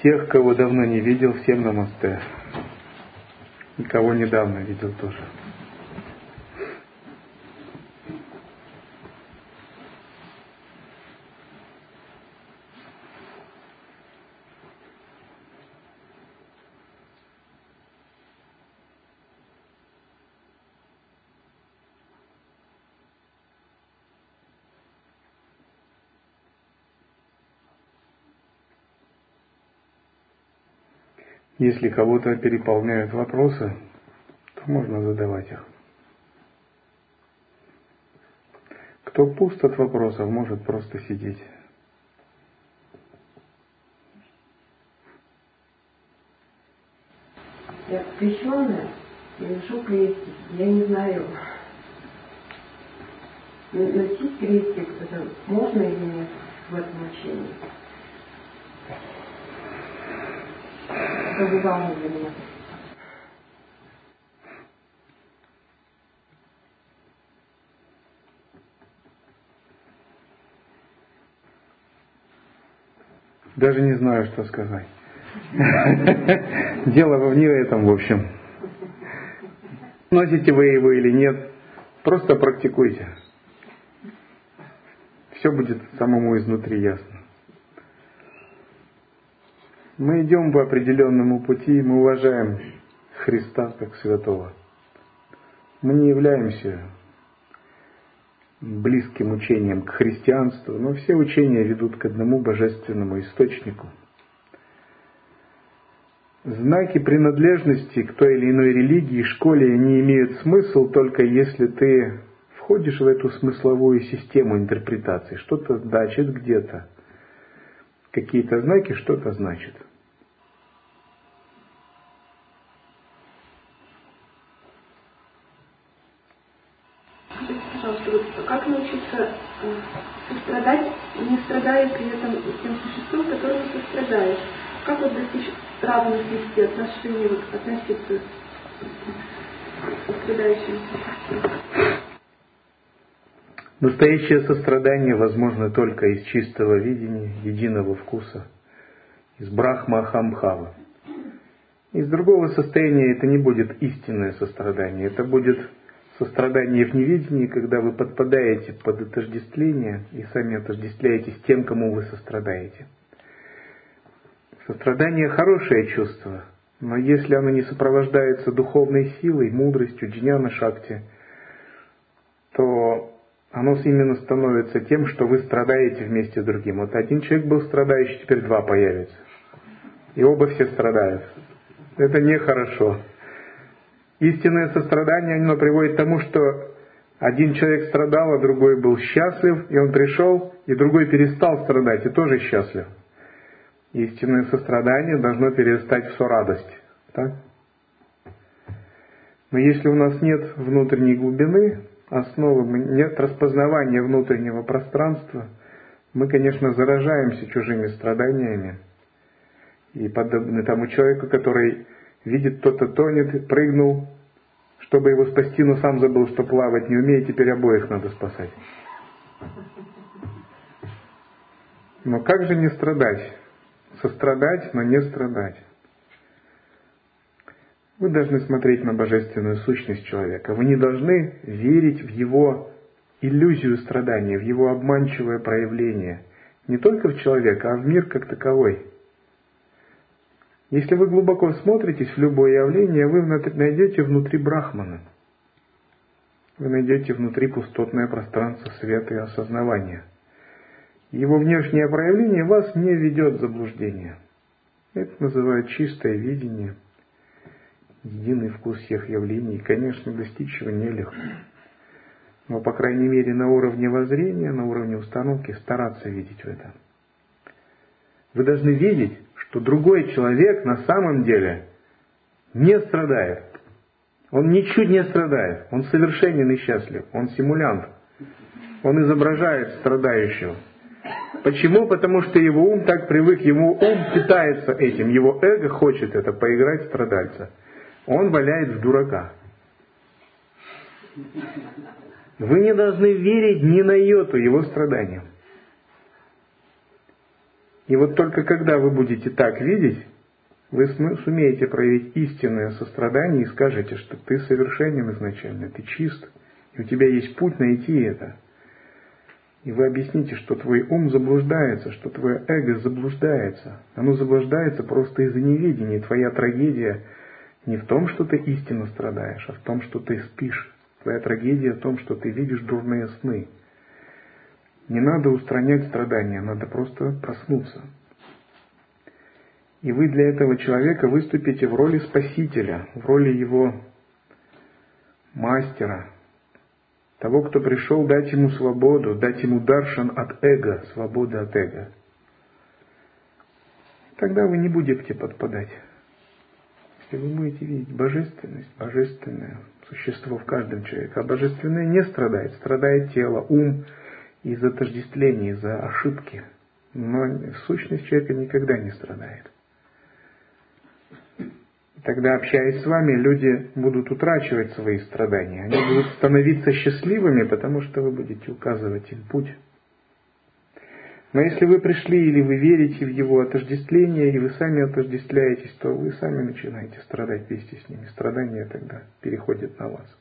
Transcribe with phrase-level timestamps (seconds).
[0.00, 2.20] Всех, кого давно не видел, всем намасте.
[3.76, 5.18] И кого недавно видел тоже.
[31.60, 33.76] Если кого-то переполняют вопросы,
[34.54, 35.62] то можно задавать их.
[39.04, 41.36] Кто пуст от вопросов, может просто сидеть.
[47.90, 48.88] Я крещенная,
[49.40, 50.34] я ношу крестик.
[50.52, 51.26] Я не знаю,
[53.72, 56.28] носить крестик, это можно или нет
[56.70, 57.54] в этом учении?
[61.40, 62.28] Это главное для меня.
[73.56, 74.86] Даже не знаю, что сказать.
[76.86, 78.28] Дело во вне этом, в общем.
[80.10, 81.52] Носите вы его или нет,
[82.02, 83.08] просто практикуйте.
[85.36, 87.09] Все будет самому изнутри ясно.
[90.00, 92.58] Мы идем по определенному пути, мы уважаем
[93.18, 94.54] Христа как святого.
[95.82, 96.84] Мы не являемся
[98.62, 103.88] близким учением к христианству, но все учения ведут к одному божественному источнику.
[106.44, 112.20] Знаки принадлежности к той или иной религии, школе не имеют смысл только если ты
[112.56, 115.36] входишь в эту смысловую систему интерпретации.
[115.36, 116.88] Что-то значит где-то.
[118.12, 119.74] Какие-то знаки что-то значит.
[130.28, 132.32] Сострадать, не страдая при этом
[132.62, 134.38] тем существом, которому ты страдаешь?
[134.86, 135.50] Как вот достичь
[135.82, 138.20] равности отношений, вот, относиться
[140.06, 141.52] к страдающим существам?
[143.80, 148.46] Настоящее сострадание возможно только из чистого видения, единого вкуса,
[149.38, 150.74] из брахма ахамхава.
[151.92, 155.58] Из другого состояния это не будет истинное сострадание, это будет
[156.20, 162.86] сострадание в неведении, когда вы подпадаете под отождествление и сами отождествляетесь тем, кому вы сострадаете.
[164.66, 166.44] Сострадание– хорошее чувство,
[166.80, 171.02] но если оно не сопровождается духовной силой, мудростью, джняна шакти,
[172.52, 173.18] то
[173.50, 176.80] оно именно становится тем, что вы страдаете вместе с другим.
[176.80, 179.16] Вот один человек был страдающий, теперь два появится.
[180.14, 181.22] И оба все страдают.
[181.96, 182.98] Это нехорошо.
[184.20, 186.74] Истинное сострадание, оно приводит к тому, что
[187.18, 192.10] один человек страдал, а другой был счастлив, и он пришел, и другой перестал страдать, и
[192.10, 192.86] тоже счастлив.
[193.94, 196.78] Истинное сострадание должно перестать в сорадость.
[197.12, 197.32] Так?
[199.50, 201.80] Но если у нас нет внутренней глубины,
[202.10, 205.48] основы, нет распознавания внутреннего пространства,
[206.12, 208.78] мы, конечно, заражаемся чужими страданиями.
[209.94, 211.86] И подобны тому человеку, который
[212.24, 214.08] видит, кто-то тонет, прыгнул,
[214.80, 218.50] чтобы его спасти, но сам забыл, что плавать не умеет, теперь обоих надо спасать.
[222.04, 223.32] Но как же не страдать?
[224.00, 225.56] Сострадать, но не страдать.
[227.98, 230.54] Вы должны смотреть на божественную сущность человека.
[230.54, 232.70] Вы не должны верить в его
[233.20, 236.22] иллюзию страдания, в его обманчивое проявление.
[236.66, 238.89] Не только в человека, а в мир как таковой.
[240.70, 245.00] Если вы глубоко смотритесь в любое явление, вы найдете внутри Брахмана.
[246.58, 250.04] Вы найдете внутри пустотное пространство света и осознавания.
[251.10, 254.16] Его внешнее проявление вас не ведет в заблуждение.
[254.94, 256.76] Это называют чистое видение,
[258.04, 259.58] единый вкус всех явлений.
[259.58, 261.14] Конечно, достичь его нелегко.
[262.46, 266.72] Но, по крайней мере, на уровне воззрения, на уровне установки стараться видеть в этом.
[268.34, 269.18] Вы должны видеть,
[269.50, 271.66] что другой человек на самом деле
[272.54, 273.44] не страдает.
[274.30, 275.66] Он ничуть не страдает.
[275.72, 277.04] Он совершенен и счастлив.
[277.12, 277.88] Он симулянт.
[278.84, 280.54] Он изображает страдающего.
[281.42, 281.88] Почему?
[281.88, 286.82] Потому что его ум так привык, ему ум питается этим, его эго хочет это, поиграть
[286.82, 287.50] в страдальца.
[288.06, 289.32] Он валяет в дурака.
[292.38, 295.24] Вы не должны верить ни на йоту его страданиям.
[297.90, 300.06] И вот только когда вы будете так видеть,
[300.70, 300.86] вы
[301.24, 306.24] сумеете проявить истинное сострадание и скажете, что ты совершенен изначально, ты чист,
[306.74, 308.36] и у тебя есть путь найти это.
[309.64, 313.80] И вы объясните, что твой ум заблуждается, что твое эго заблуждается.
[313.96, 315.98] Оно заблуждается просто из-за неведения.
[316.00, 317.02] Твоя трагедия
[317.66, 320.72] не в том, что ты истинно страдаешь, а в том, что ты спишь.
[321.02, 323.48] Твоя трагедия в том, что ты видишь дурные сны.
[324.90, 327.80] Не надо устранять страдания, надо просто проснуться.
[329.82, 333.72] И вы для этого человека выступите в роли спасителя, в роли его
[335.32, 336.10] мастера,
[337.20, 341.92] того, кто пришел дать ему свободу, дать ему даршан от эго, свободы от эго.
[344.16, 345.70] Тогда вы не будете подпадать.
[347.12, 349.58] Если вы будете видеть божественность, божественное
[349.88, 353.84] существо в каждом человеке, а божественное не страдает, страдает тело, ум
[354.42, 356.42] из-за отождествления, из-за ошибки.
[356.94, 359.50] Но сущность человека никогда не страдает.
[362.02, 365.64] Тогда, общаясь с вами, люди будут утрачивать свои страдания.
[365.64, 369.54] Они будут становиться счастливыми, потому что вы будете указывать им путь.
[371.32, 375.94] Но если вы пришли или вы верите в его отождествление, и вы сами отождествляетесь, то
[375.94, 378.06] вы сами начинаете страдать вместе с ними.
[378.06, 380.19] Страдания тогда переходят на вас.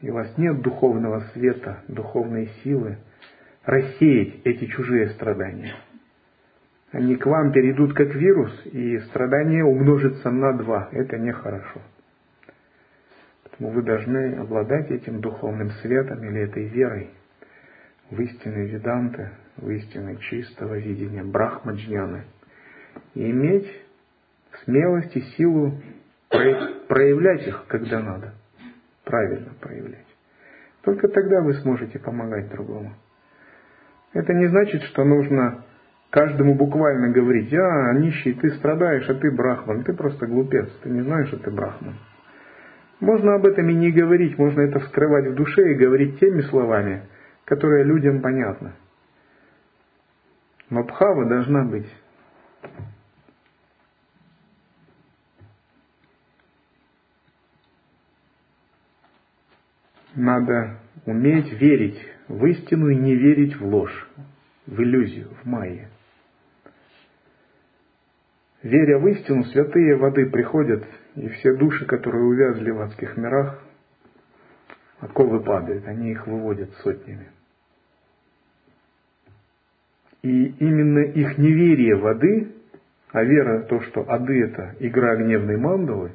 [0.00, 2.98] И у вас нет духовного света, духовной силы
[3.64, 5.74] рассеять эти чужие страдания–
[6.92, 10.88] они к вам перейдут как вирус, и страдание умножится на два.
[10.90, 11.80] Это нехорошо.
[13.44, 17.10] Поэтому вы должны обладать этим духовным светом или этой верой
[18.10, 22.24] в истинные веданты, в истинное чистого видения брахмаджняны.
[23.14, 23.70] И иметь
[24.64, 25.80] смелость и силу
[26.28, 28.34] проявлять их, когда надо.
[29.10, 30.06] Правильно проявлять.
[30.82, 32.92] Только тогда вы сможете помогать другому.
[34.12, 35.64] Это не значит, что нужно
[36.10, 41.02] каждому буквально говорить, а, нищий, ты страдаешь, а ты брахман, ты просто глупец, ты не
[41.02, 41.96] знаешь, что ты брахман.
[43.00, 47.02] Можно об этом и не говорить, можно это вскрывать в душе и говорить теми словами,
[47.46, 48.74] которые людям понятны.
[50.68, 51.92] Но бхава должна быть.
[60.14, 64.08] Надо уметь верить в истину и не верить в ложь,
[64.66, 65.88] в иллюзию, в майя.
[68.62, 70.84] Веря в истину, святые воды приходят,
[71.14, 73.62] и все души, которые увязли в адских мирах,
[74.98, 77.28] оковы падают, они их выводят сотнями.
[80.22, 82.52] И именно их неверие воды,
[83.12, 86.12] а вера то, что ады это игра гневной мандалы,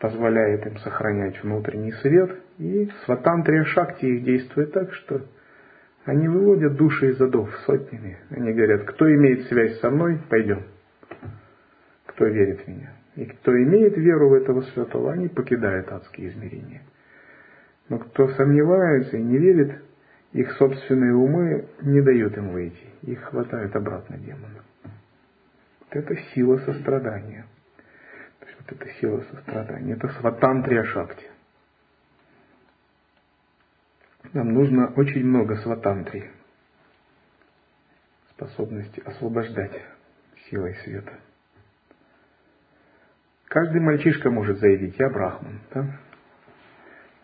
[0.00, 5.22] позволяет им сохранять внутренний свет, и сватантрия шакти их действует так, что
[6.04, 8.18] они выводят души из адов сотнями.
[8.30, 10.62] Они говорят, кто имеет связь со мной, пойдем
[12.14, 12.92] кто верит в меня.
[13.16, 16.82] И кто имеет веру в этого святого, они покидают адские измерения.
[17.88, 19.82] Но кто сомневается и не верит,
[20.32, 22.86] их собственные умы не дают им выйти.
[23.02, 24.62] Их хватает обратно демоны.
[24.84, 27.44] Вот это сила сострадания.
[28.40, 29.94] То есть вот эта сила сострадания.
[29.94, 31.26] Это сватантрия шакти.
[34.32, 36.30] Нам нужно очень много сватантрии.
[38.30, 39.78] Способности освобождать
[40.48, 41.12] силой света.
[43.46, 45.60] Каждый мальчишка может заявить, я брахман.
[45.74, 46.00] Да?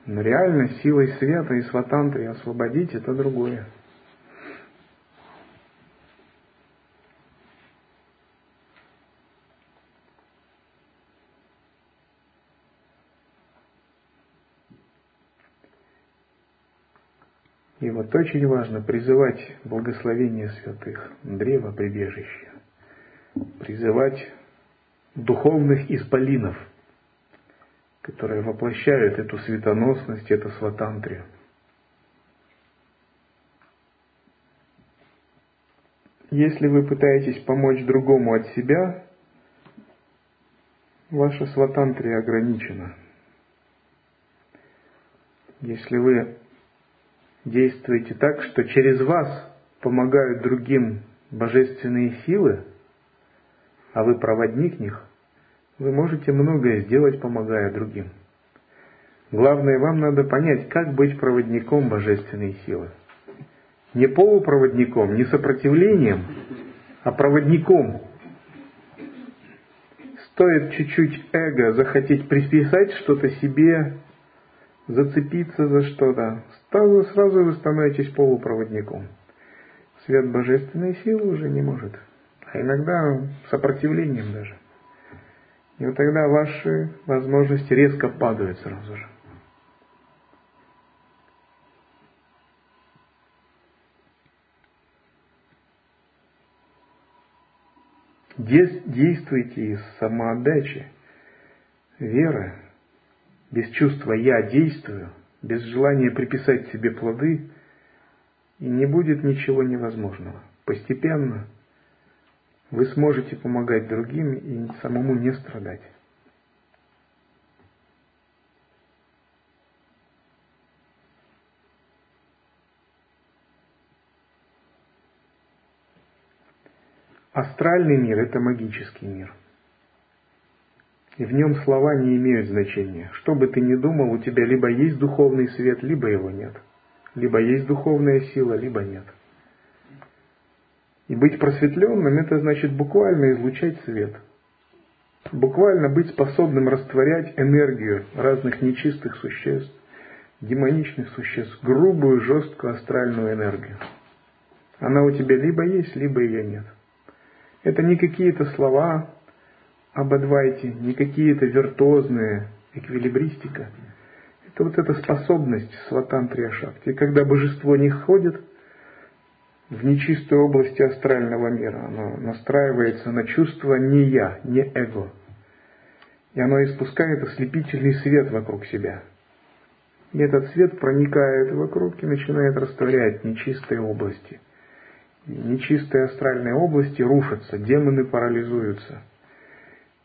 [0.05, 3.67] Но реально силой света и сватанты освободить это другое.
[18.09, 22.53] Вот очень важно призывать благословение святых, древо прибежища,
[23.59, 24.33] призывать
[25.15, 26.57] духовных исполинов,
[28.01, 31.27] которые воплощают эту светоносность, эту сватантрию.
[36.31, 39.05] Если вы пытаетесь помочь другому от себя,
[41.11, 42.95] ваша сватантрия ограничена.
[45.61, 46.39] Если вы
[47.51, 51.01] действуете так, что через вас помогают другим
[51.31, 52.65] божественные силы,
[53.93, 55.05] а вы проводник них,
[55.79, 58.09] вы можете многое сделать, помогая другим.
[59.31, 62.89] Главное, вам надо понять, как быть проводником божественной силы.
[63.95, 66.25] Не полупроводником, не сопротивлением,
[67.03, 68.03] а проводником.
[70.33, 73.99] Стоит чуть-чуть эго захотеть приписать что-то себе,
[74.89, 79.09] зацепиться за что-то, сразу вы становитесь полупроводником.
[80.07, 81.93] свет божественной силы уже не может.
[82.51, 84.57] А иногда сопротивлением даже.
[85.79, 89.07] И вот тогда ваши возможности резко падают сразу же.
[98.39, 100.87] Действуйте из самоотдачи,
[101.99, 102.55] веры,
[103.51, 105.11] без чувства «я действую»,
[105.43, 107.51] без желания приписать себе плоды,
[108.59, 110.43] и не будет ничего невозможного.
[110.65, 111.47] Постепенно
[112.71, 115.81] вы сможете помогать другим и самому не страдать.
[127.33, 129.33] Астральный мир– это магический мир.
[131.19, 133.11] И в нем слова не имеют значения.
[133.15, 136.53] Что бы ты ни думал, у тебя либо есть духовный свет, либо его нет.
[137.17, 139.03] Либо есть духовная сила, либо нет.
[141.09, 144.15] И быть просветленным– это значит буквально излучать свет.
[145.33, 149.75] Буквально быть способным растворять энергию разных нечистых существ,
[150.41, 153.77] демоничных существ, грубую, жесткую астральную энергию.
[154.79, 156.65] Она у тебя либо есть, либо ее нет.
[157.65, 159.11] Это не какие-то слова
[159.99, 163.67] об Адвайте, не какие-то виртуозные эквилибристика.
[164.47, 166.91] Это вот эта способность сватантрия шакти.
[166.91, 168.41] И когда божество не ходит
[169.71, 175.11] в нечистую область астрального мира, оно настраивается на чувство не я, не эго.
[176.35, 179.03] И оно испускает ослепительный свет вокруг себя.
[180.13, 184.41] И этот свет проникает вокруг и начинает растворять нечистые области–
[185.29, 189.03] нечистые астральные области рушатся, демоны парализуются.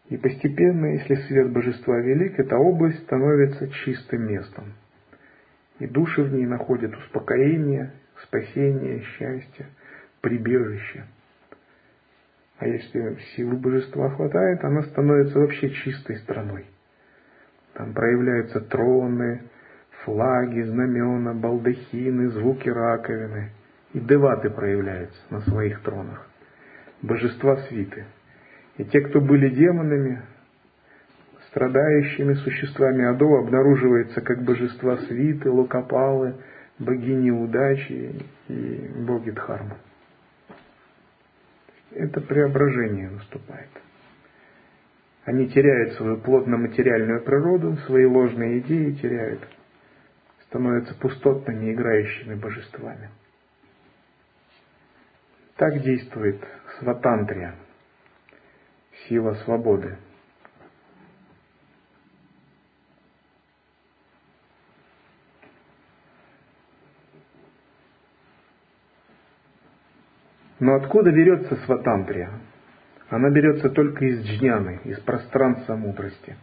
[0.09, 4.73] И постепенно, если свет божества велик, эта область становится чистым местом.
[5.79, 7.93] И души в ней находят успокоение,
[8.23, 9.67] спасение, счастье,
[10.21, 11.05] прибежище.
[12.59, 16.65] А если силы божества хватает, она становится вообще чистой страной.
[17.73, 19.41] Там проявляются троны,
[20.03, 23.51] флаги, знамена, балдахины, звуки раковины–
[23.93, 26.27] и деваты проявляются на своих тронах,
[27.01, 28.05] божества свиты.
[28.77, 30.23] И те, кто были демонами,
[31.49, 36.35] страдающими существами Адо, обнаруживаются как божества свиты, локопалы,
[36.79, 39.75] богини удачи и боги Дхармы.
[41.91, 43.69] Это преображение наступает.
[45.25, 49.47] Они теряют свою плотно-материальную природу, свои ложные идеи теряют,
[50.47, 53.09] становятся пустотными, играющими божествами.
[55.55, 56.43] Так действует
[56.79, 57.55] сватантрия,
[59.07, 59.97] сила свободы.
[70.59, 72.31] Но откуда берется сватантрия?
[73.09, 76.37] Она берется только из джняны, из пространства мудрости.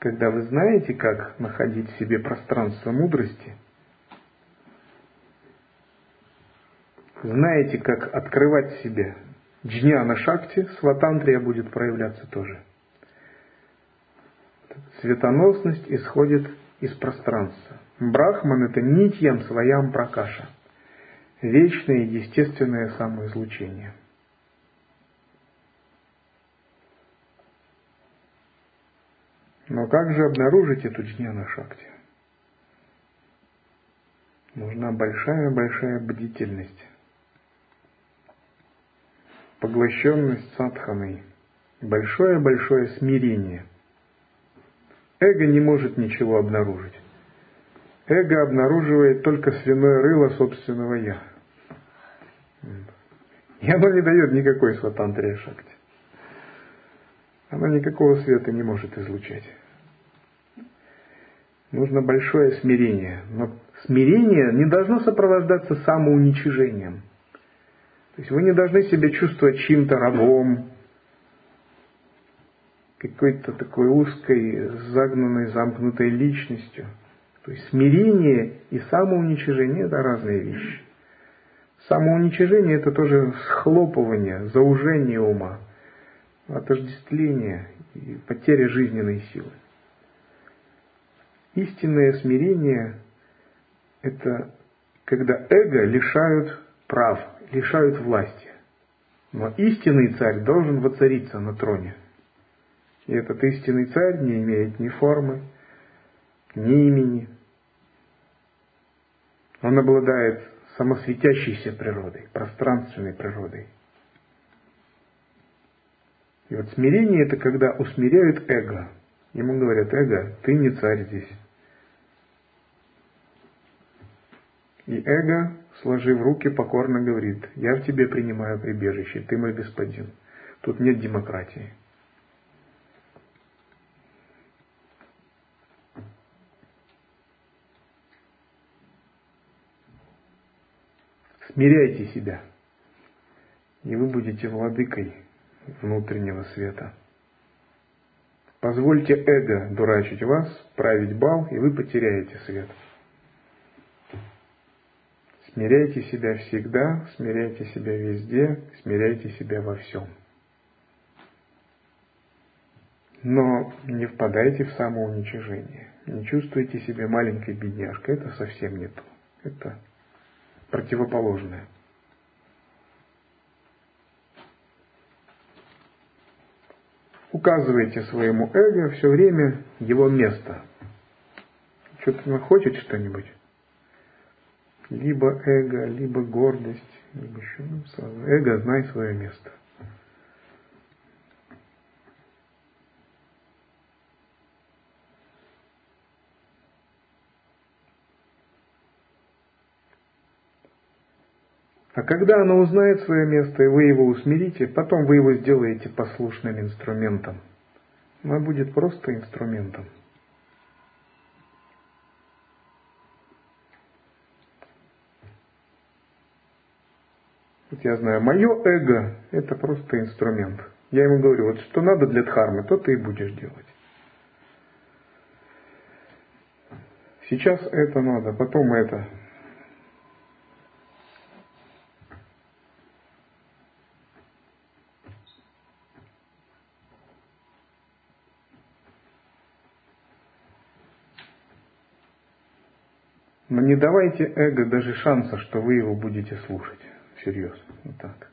[0.00, 3.54] Когда вы знаете, как находить в себе пространство мудрости–
[7.22, 8.80] знаете, как открывать
[9.68, 12.62] себе джняна шакти, сватантрия будет проявляться тоже.
[15.00, 17.78] Светоносность исходит из пространства.
[17.98, 20.48] Брахман это нитьям своям пракаша.
[21.42, 23.94] Вечное и естественное самоизлучение.
[29.68, 31.86] Но как же обнаружить эту джняна шакти?
[34.54, 36.87] Нужна большая-большая бдительность
[39.60, 41.22] поглощенность садханой,
[41.82, 43.64] большое-большое смирение.
[45.20, 46.94] Эго не может ничего обнаружить.
[48.06, 51.22] Эго обнаруживает только свиное рыло собственного «я».
[53.60, 55.72] И оно не дает никакой сватантрия шакти.
[57.50, 59.44] Оно никакого света не может излучать.
[61.72, 63.22] Нужно большое смирение.
[63.30, 63.50] Но
[63.84, 67.02] смирение не должно сопровождаться самоуничижением.
[68.18, 70.70] То есть вы не должны себя чувствовать чьим-то рабом,
[72.98, 76.86] какой-то такой узкой, загнанной, замкнутой личностью.
[77.44, 80.80] То есть смирение и самоуничижение– это разные вещи.
[81.86, 85.60] Самоуничижение– это тоже схлопывание, заужение ума,
[86.48, 89.52] отождествление и потеря жизненной силы.
[91.54, 92.96] Истинное смирение–
[94.02, 94.56] это
[95.04, 97.20] когда эго лишают прав,
[97.52, 98.48] лишают власти.
[99.32, 101.94] Но истинный царь должен воцариться на троне.
[103.06, 105.42] И этот истинный царь не имеет ни формы,
[106.54, 107.28] ни имени.
[109.62, 110.42] Он обладает
[110.76, 113.66] самосветящейся природой, пространственной природой.
[116.48, 118.88] И вот смирение это когда усмиряют эго.
[119.34, 121.28] Ему говорят, эго, ты не царь здесь.
[124.86, 130.10] И эго, сложив руки, покорно говорит, я в тебе принимаю прибежище, ты мой господин.
[130.62, 131.72] Тут нет демократии.
[141.52, 142.42] Смиряйте себя,
[143.82, 145.12] и вы будете владыкой
[145.82, 146.94] внутреннего света.
[148.60, 152.68] Позвольте эго дурачить вас, править бал, и вы потеряете свет.
[155.52, 160.08] Смиряйте себя всегда, смиряйте себя везде, смиряйте себя во всем.
[163.22, 165.88] Но не впадайте в самоуничижение.
[166.06, 168.16] Не чувствуйте себя маленькой бедняжкой.
[168.16, 169.02] Это совсем не то.
[169.42, 169.78] Это
[170.70, 171.66] противоположное.
[177.32, 180.62] Указывайте своему эго все время его место.
[182.00, 183.26] Что-то он хочет что-нибудь.
[184.90, 188.26] Либо эго, либо гордость, либо еще ну.
[188.26, 189.50] Эго, знай свое место.
[201.98, 206.60] А когда оно узнает свое место, и вы его усмирите, потом вы его сделаете послушным
[206.60, 207.40] инструментом.
[208.22, 209.84] Оно будет просто инструментом.
[217.78, 220.60] Вот я знаю, мое эго– это просто инструмент.
[220.90, 223.66] Я ему говорю, вот что надо для дхармы, то ты и будешь делать.
[227.30, 229.06] Сейчас это надо, потом это.
[243.48, 246.80] Но не давайте эго даже шанса, что вы его будете слушать.
[247.28, 247.52] Всерьез.
[247.84, 248.28] Вот так.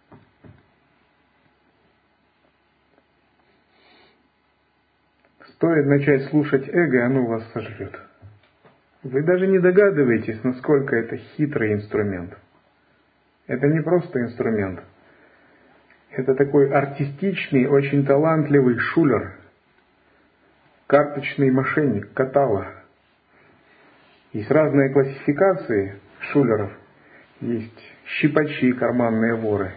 [5.56, 7.98] Стоит начать слушать эго, оно вас сожрет.
[9.04, 12.38] Вы даже не догадываетесь, насколько это хитрый инструмент.
[13.48, 14.82] Это не просто инструмент.
[16.12, 19.36] Это такой артистичный, очень талантливый шулер,
[20.88, 22.68] карточный мошенник, катала–
[24.36, 26.70] есть разные классификации шулеров.
[27.42, 29.74] Есть щипачи, карманные воры.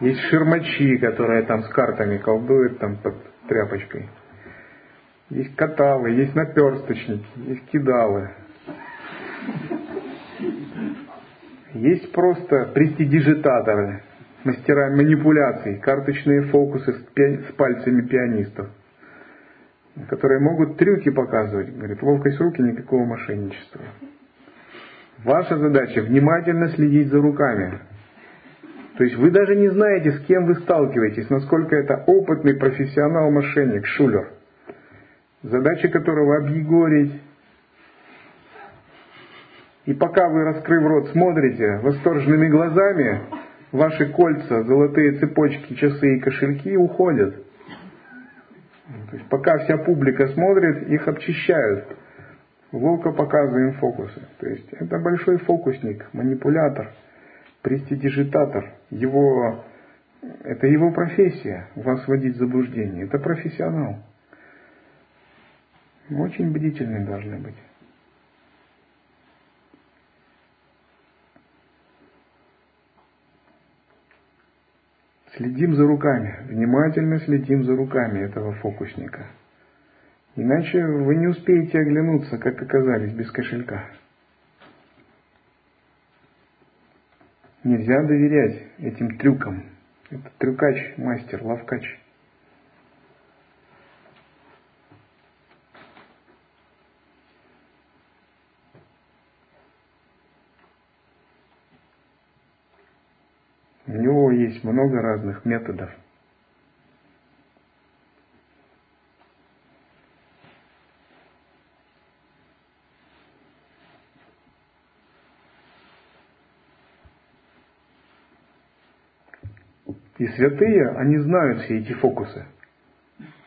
[0.00, 3.14] Есть ширмачи, которые там с картами колдуют там под
[3.48, 4.08] тряпочкой.
[5.30, 8.30] Есть каталы, есть наперсточники, есть кидалы.
[11.74, 14.02] Есть просто престидижитаторы,
[14.44, 17.38] мастера манипуляций, карточные фокусы с, пи...
[17.48, 18.68] с пальцами пианистов–
[20.08, 21.74] которые могут трюки показывать.
[21.76, 23.80] Говорит, ловкость руки, никакого мошенничества.
[25.24, 27.78] Ваша задача внимательно следить за руками.
[28.96, 34.30] То есть вы даже не знаете, с кем вы сталкиваетесь, насколько это опытный профессионал-мошенник, шулер,
[35.42, 37.20] задача которого объегорить.
[39.86, 43.20] И пока вы, раскрыв рот, смотрите восторженными глазами,
[43.70, 47.34] ваши кольца, золотые цепочки, часы и кошельки уходят.
[49.10, 51.86] То есть пока вся публика смотрит, их обчищают.
[52.72, 54.22] Ловко показываем фокусы.
[54.38, 56.90] То есть это большой фокусник, манипулятор,
[57.60, 58.72] престидижитатор.
[58.90, 59.62] Его,
[60.42, 63.04] это его профессия, вас вводить в заблуждение.
[63.04, 63.96] Это профессионал.
[66.10, 67.56] очень бдительны должны быть.
[75.36, 79.26] Следим за руками, внимательно следим за руками этого фокусника.
[80.34, 83.84] Иначе вы не успеете оглянуться, как оказались без кошелька.
[87.64, 89.64] Нельзя доверять этим трюкам.
[90.10, 91.98] Это трюкач, мастер, ловкач.
[103.86, 105.90] У него есть много разных методов.
[120.22, 122.46] И святые, они знают все эти фокусы.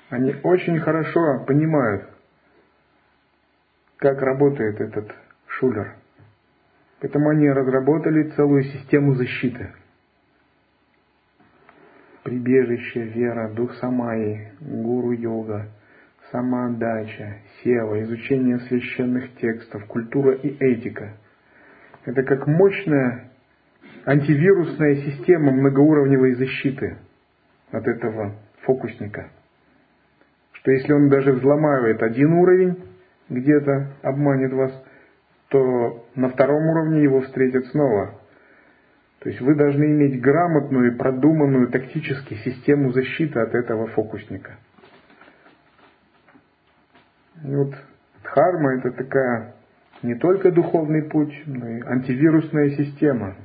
[0.09, 2.09] Они очень хорошо понимают,
[3.95, 5.09] как работает этот
[5.47, 5.95] шулер.
[6.99, 9.69] Поэтому они разработали целую систему защиты.
[12.23, 15.69] Прибежище, вера, дух самаи, гуру-йога,
[16.29, 21.13] самоотдача, сева, изучение священных текстов, культура и этика.
[22.03, 23.31] Это как мощная
[24.05, 26.97] антивирусная система многоуровневой защиты
[27.71, 29.29] от этого фокусника.
[30.53, 32.83] Что если он даже взломает один уровень,
[33.29, 34.71] где-то обманет вас,
[35.49, 38.19] то на втором уровне его встретят снова.
[39.19, 44.57] То есть вы должны иметь грамотную, продуманную тактически систему защиты от этого фокусника.
[47.43, 47.73] И вот
[48.23, 49.55] дхарма это такая
[50.03, 53.35] не только духовный путь, но и антивирусная система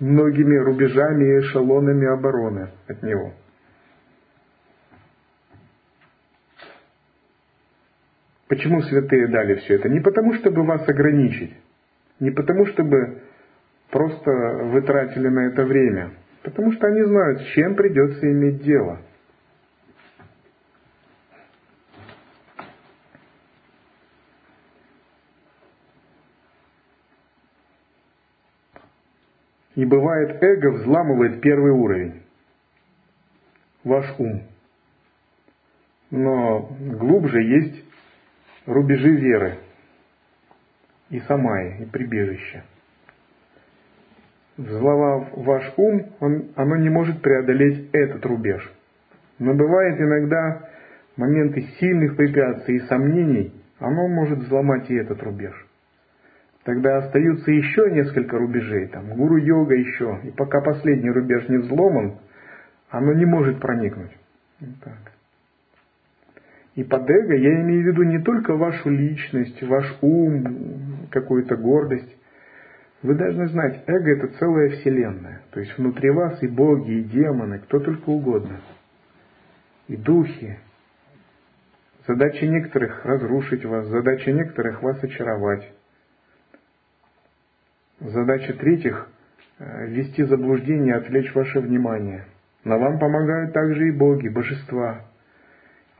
[0.00, 3.32] многими рубежами и эшелонами обороны от него.
[8.48, 9.88] Почему святые дали все это?
[9.88, 11.54] Не потому, чтобы вас ограничить,
[12.20, 13.22] не потому, чтобы
[13.90, 19.00] просто вы тратили на это время, потому что они знают, с чем придется иметь дело–
[29.74, 32.22] И бывает, эго взламывает первый уровень,
[33.82, 34.42] ваш ум.
[36.10, 37.84] Но глубже есть
[38.66, 39.58] рубежи веры
[41.10, 42.62] и самая, и прибежище.
[44.56, 48.72] Взломав ваш ум, он, оно не может преодолеть этот рубеж.
[49.40, 50.70] Но бывает иногда
[51.16, 55.63] моменты сильных препятствий и сомнений, оно может взломать и этот рубеж.
[56.64, 60.20] Тогда остаются еще несколько рубежей, там гуру-йога еще.
[60.24, 62.16] И пока последний рубеж не взломан,
[62.88, 64.16] оно не может проникнуть.
[64.82, 65.12] Так.
[66.74, 72.16] И под эго я имею в виду не только вашу личность, ваш ум, какую-то гордость.
[73.02, 75.42] Вы должны знать, эго это целая вселенная.
[75.50, 78.60] То есть внутри вас и боги, и демоны, кто только угодно.
[79.88, 80.58] И духи.
[82.08, 85.73] Задача некоторых разрушить вас, задача некоторых вас очаровать.
[88.00, 89.08] Задача третьих
[89.58, 92.24] э,– ввести заблуждение, отвлечь ваше внимание.
[92.64, 95.02] Но вам помогают также и боги, божества.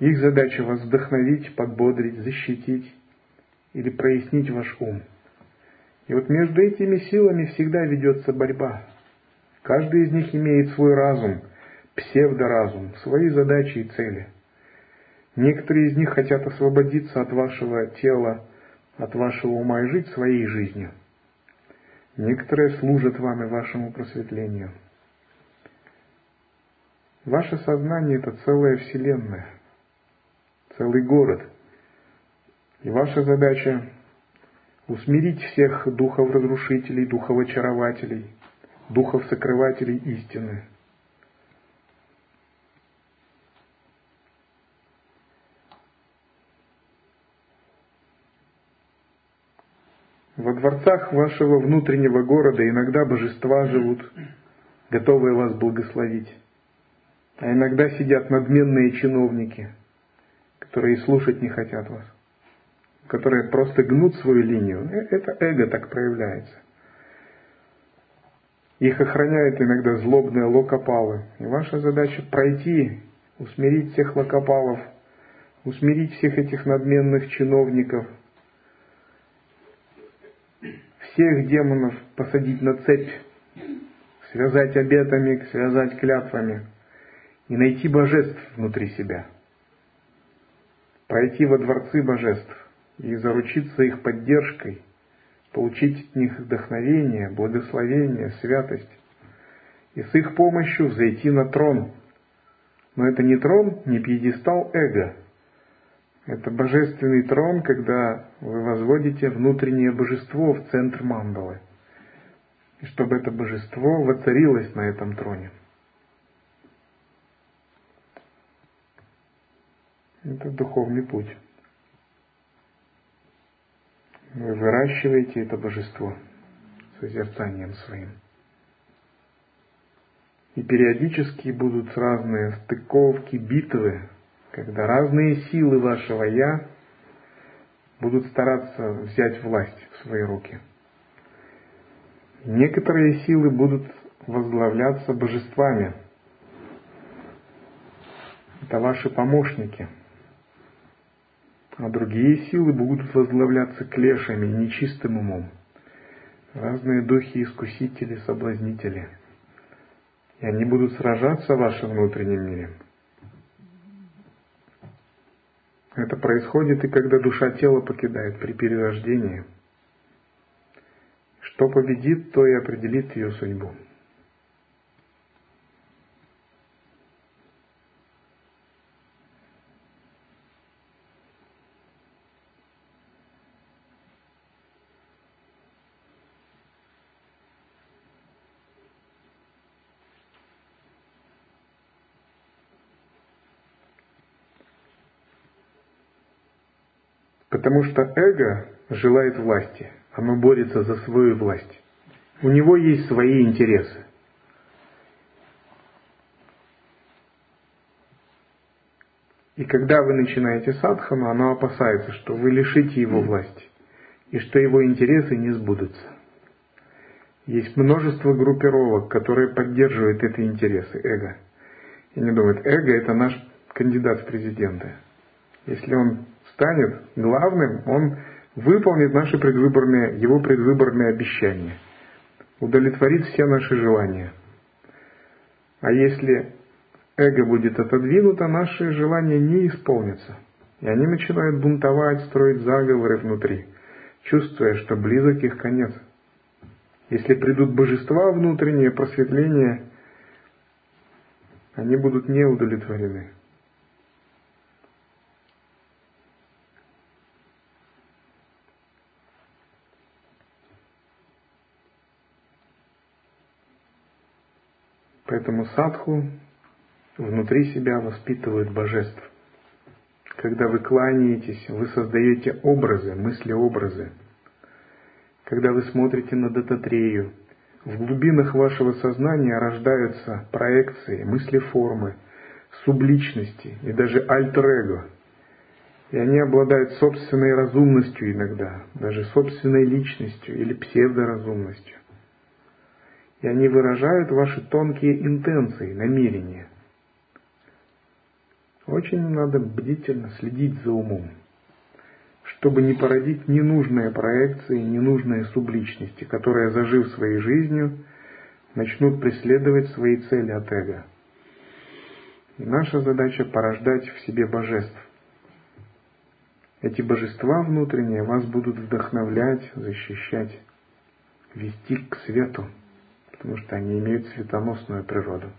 [0.00, 2.92] Их задача вас вдохновить, подбодрить, защитить
[3.74, 5.02] или прояснить ваш ум.
[6.08, 8.82] И вот между этими силами всегда ведется борьба.
[9.62, 11.42] Каждый из них имеет свой разум,
[11.94, 14.26] псевдоразум, свои задачи и цели.
[15.36, 18.44] Некоторые из них хотят освободиться от вашего тела,
[18.98, 20.90] от вашего ума и жить своей жизнью–
[22.16, 24.70] Некоторые служат вам и вашему просветлению.
[27.24, 29.46] Ваше сознание– это целая вселенная,
[30.76, 31.42] целый город.
[32.82, 33.90] И ваша задача–
[34.88, 38.30] усмирить всех духов-разрушителей, духов-очарователей,
[38.90, 40.64] духов-сокрывателей истины–
[50.36, 54.00] Во дворцах вашего внутреннего города иногда божества живут,
[54.90, 56.34] готовые вас благословить.
[57.36, 59.68] А иногда сидят надменные чиновники,
[60.58, 62.04] которые слушать не хотят вас,
[63.08, 64.88] которые просто гнут свою линию.
[64.90, 66.54] Э, это эго так проявляется.
[68.78, 71.24] Их охраняют иногда злобные локопалы.
[71.40, 73.02] И ваша задача пройти,
[73.38, 74.80] усмирить всех локопалов,
[75.64, 78.06] усмирить всех этих надменных чиновников–
[81.14, 83.10] всех демонов посадить на цепь,
[84.32, 86.66] связать обетами, связать клятвами
[87.48, 89.26] и найти божеств внутри себя.
[91.06, 94.82] Пройти во дворцы божеств и заручиться их поддержкой,
[95.52, 98.90] получить от них вдохновение, благословение, святость,
[99.94, 101.92] и с их помощью взойти на трон.
[102.96, 105.14] Но это не трон, не пьедестал эго,
[106.26, 111.60] это божественный трон, когда вы возводите внутреннее божество в центр мандалы.
[112.80, 115.50] И чтобы это божество воцарилось на этом троне.
[120.24, 121.36] Это духовный путь.
[124.32, 126.16] Вы выращиваете это божество
[127.00, 128.08] созерцанием своим.
[130.54, 134.08] И периодически будут разные стыковки, битвы
[134.54, 136.68] когда разные силы вашего «я»
[138.00, 140.60] будут стараться взять власть в свои руки.
[142.44, 143.82] Некоторые силы будут
[144.28, 145.94] возглавляться божествами.
[148.62, 149.88] Это ваши помощники.
[151.76, 155.50] А другие силы будут возглавляться клешами, нечистым умом.
[156.52, 159.08] разные духи-искусители, соблазнители.
[160.38, 162.70] И они будут сражаться в вашем внутреннем мире.
[165.96, 169.44] Это происходит и когда душа тело покидает при перерождении.
[171.40, 173.70] Что победит, то и определит ее судьбу.
[197.64, 201.80] Потому что эго желает власти, оно борется за свою власть.
[202.42, 204.04] У него есть свои интересы.
[209.56, 213.64] И когда вы начинаете садхану, оно опасается, что вы лишите его власти,
[214.30, 216.06] и что его интересы не сбудутся.
[217.46, 221.38] Есть множество группировок, которые поддерживают эти интересы эго.
[222.14, 223.32] И не думают, эго это наш
[223.72, 224.96] кандидат в президенты.
[225.64, 228.16] Если он станет главным, он
[228.56, 231.78] выполнит наши предвыборные, его предвыборные обещания,
[232.60, 234.32] удовлетворит все наши желания.
[235.80, 236.54] А если
[237.16, 240.36] эго будет отодвинуто, наши желания не исполнятся.
[240.80, 243.66] И они начинают бунтовать, строить заговоры внутри,
[244.24, 245.92] чувствуя, что близок их конец.
[247.10, 249.84] Если придут божества внутренние, просветление,
[251.74, 253.30] они будут не удовлетворены.
[265.34, 266.22] Поэтому садху
[267.18, 269.20] внутри себя воспитывает божеств.
[270.36, 274.12] Когда вы кланяетесь, вы создаете образы, мысли-образы.
[275.42, 277.32] Когда вы смотрите на Дататрею,
[277.84, 282.14] в глубинах вашего сознания рождаются проекции, мысли-формы,
[282.84, 285.08] субличности и даже альтер-эго.
[286.12, 291.96] И они обладают собственной разумностью иногда, даже собственной личностью или псевдоразумностью
[293.44, 296.66] и они выражают ваши тонкие интенции, намерения.
[298.86, 301.28] Очень надо бдительно следить за умом,
[302.44, 307.98] чтобы не породить ненужные проекции, ненужные субличности, которые, зажив своей жизнью,
[308.74, 311.04] начнут преследовать свои цели от эго.
[312.56, 314.96] И наша задача порождать в себе божеств.
[316.80, 320.58] Эти божества внутренние вас будут вдохновлять, защищать,
[321.54, 322.64] вести к свету
[323.44, 325.50] потому что они имеют светоносную природу.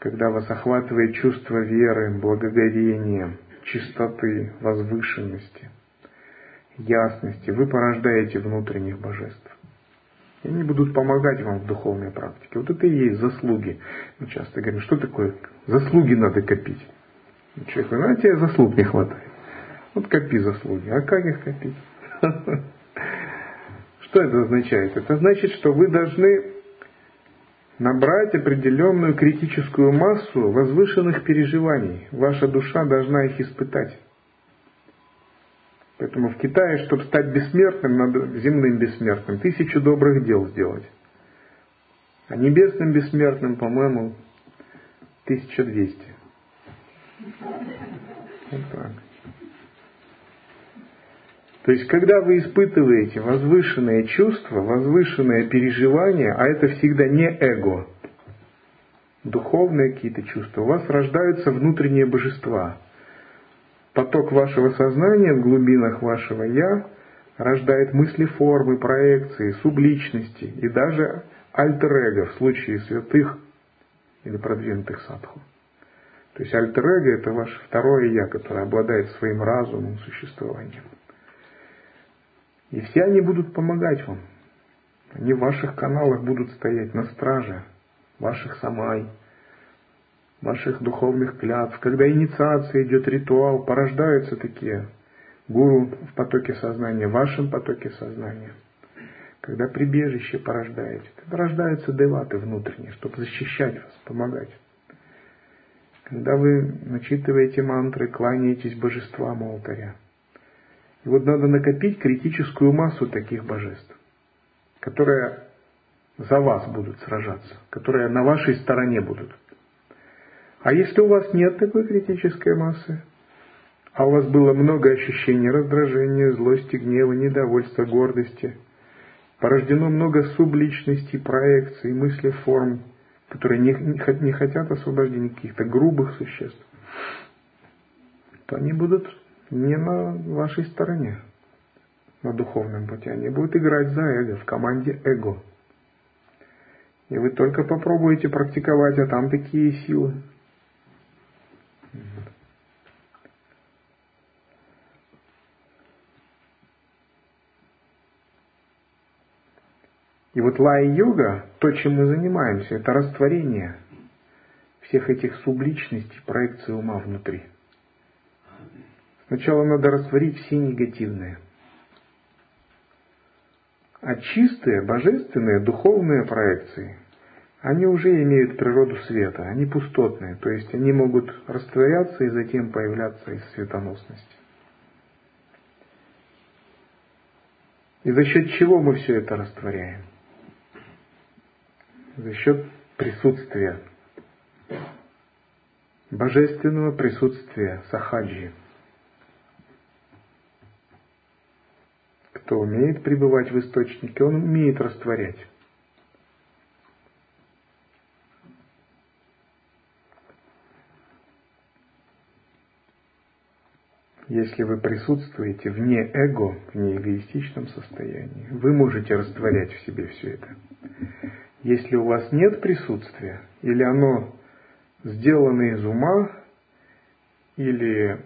[0.00, 5.70] Когда вас охватывает чувство веры, благоговения, чистоты, возвышенности,
[6.76, 9.58] ясности, вы порождаете внутренних божеств.
[10.42, 12.58] И они будут помогать вам в духовной практике.
[12.58, 13.80] Вот это и есть заслуги.
[14.18, 16.86] Мы часто говорим, что такое заслуги надо копить.
[17.68, 19.30] Человек говорит, ну, а тебе заслуг не хватает.
[19.94, 20.90] Вот копи заслуги.
[20.90, 21.76] А как их копить?
[24.10, 24.96] Что это означает?
[24.96, 26.54] Это значит, что вы должны
[27.78, 32.08] набрать определенную критическую массу возвышенных переживаний.
[32.10, 33.96] Ваша душа должна их испытать.
[35.98, 40.90] Поэтому в Китае, чтобы стать бессмертным, надо земным бессмертным, тысячу добрых дел сделать.
[42.28, 44.14] А небесным бессмертным, по-моему,
[45.26, 45.98] 1200.
[48.50, 48.92] Вот так.
[51.62, 57.86] То есть, когда вы испытываете возвышенные чувства, возвышенные переживания, а это всегда не эго,
[59.24, 62.78] духовные какие-то чувства, у вас рождаются внутренние божества.
[63.92, 66.86] Поток вашего сознания в глубинах вашего «я»
[67.36, 73.38] рождает мысли формы, проекции, субличности и даже альтер-эго в случае святых
[74.24, 75.40] или продвинутых садху.
[76.34, 80.84] То есть альтер-эго– это ваше второе «я», которое обладает своим разумом, существованием.
[82.70, 84.20] И все они будут помогать вам.
[85.12, 87.64] Они в ваших каналах будут стоять на страже
[88.20, 89.06] ваших самай,
[90.40, 91.78] ваших духовных клятв.
[91.80, 94.86] Когда инициация идет ритуал, порождаются такие
[95.48, 98.52] гуру в потоке сознания, в вашем потоке сознания.
[99.40, 104.50] Когда прибежище порождаете, тогда рождаются деваты внутренние, чтобы защищать вас, помогать.
[106.04, 109.96] Когда вы начитываете мантры, кланяетесь божествам алтаря–
[111.04, 113.96] и вот надо накопить критическую массу таких божеств,
[114.80, 115.44] которые
[116.18, 119.30] за вас будут сражаться, которые на вашей стороне будут.
[120.62, 123.02] А если у вас нет такой критической массы,
[123.94, 128.56] а у вас было много ощущений раздражения, злости, гнева, недовольства, гордости,
[129.40, 132.82] Порождено много субличностей, проекций, мыслей, форм,
[133.30, 136.62] которые не, не хотят освобождения каких-то грубых существ,
[138.44, 139.08] то они будут
[139.50, 141.20] не на вашей стороне,
[142.22, 143.10] на духовном пути.
[143.10, 145.42] Они будут играть за эго, в команде эго.
[147.08, 150.14] И вы только попробуете практиковать, а там такие силы.
[160.32, 163.80] И вот лай-йога, то, чем мы занимаемся, это растворение
[164.82, 167.42] всех этих субличностей, проекции ума внутри.
[169.30, 171.38] Сначала надо растворить все негативные.
[174.00, 176.98] А чистые, божественные, духовные проекции,
[177.60, 183.30] они уже имеют природу света, они пустотные, то есть они могут растворяться и затем появляться
[183.30, 184.36] из светоносности.
[188.02, 190.02] И за счет чего мы все это растворяем?
[192.16, 192.66] За счет
[192.96, 193.78] присутствия,
[196.10, 198.50] божественного присутствия сахаджи.
[202.50, 205.36] Кто умеет пребывать в источнике, он умеет растворять.
[214.26, 220.48] Если вы присутствуете вне эго, в неэгоистичном состоянии, вы можете растворять в себе все это.
[221.62, 224.34] Если у вас нет присутствия, или оно
[225.04, 226.32] сделано из ума,
[227.56, 228.18] или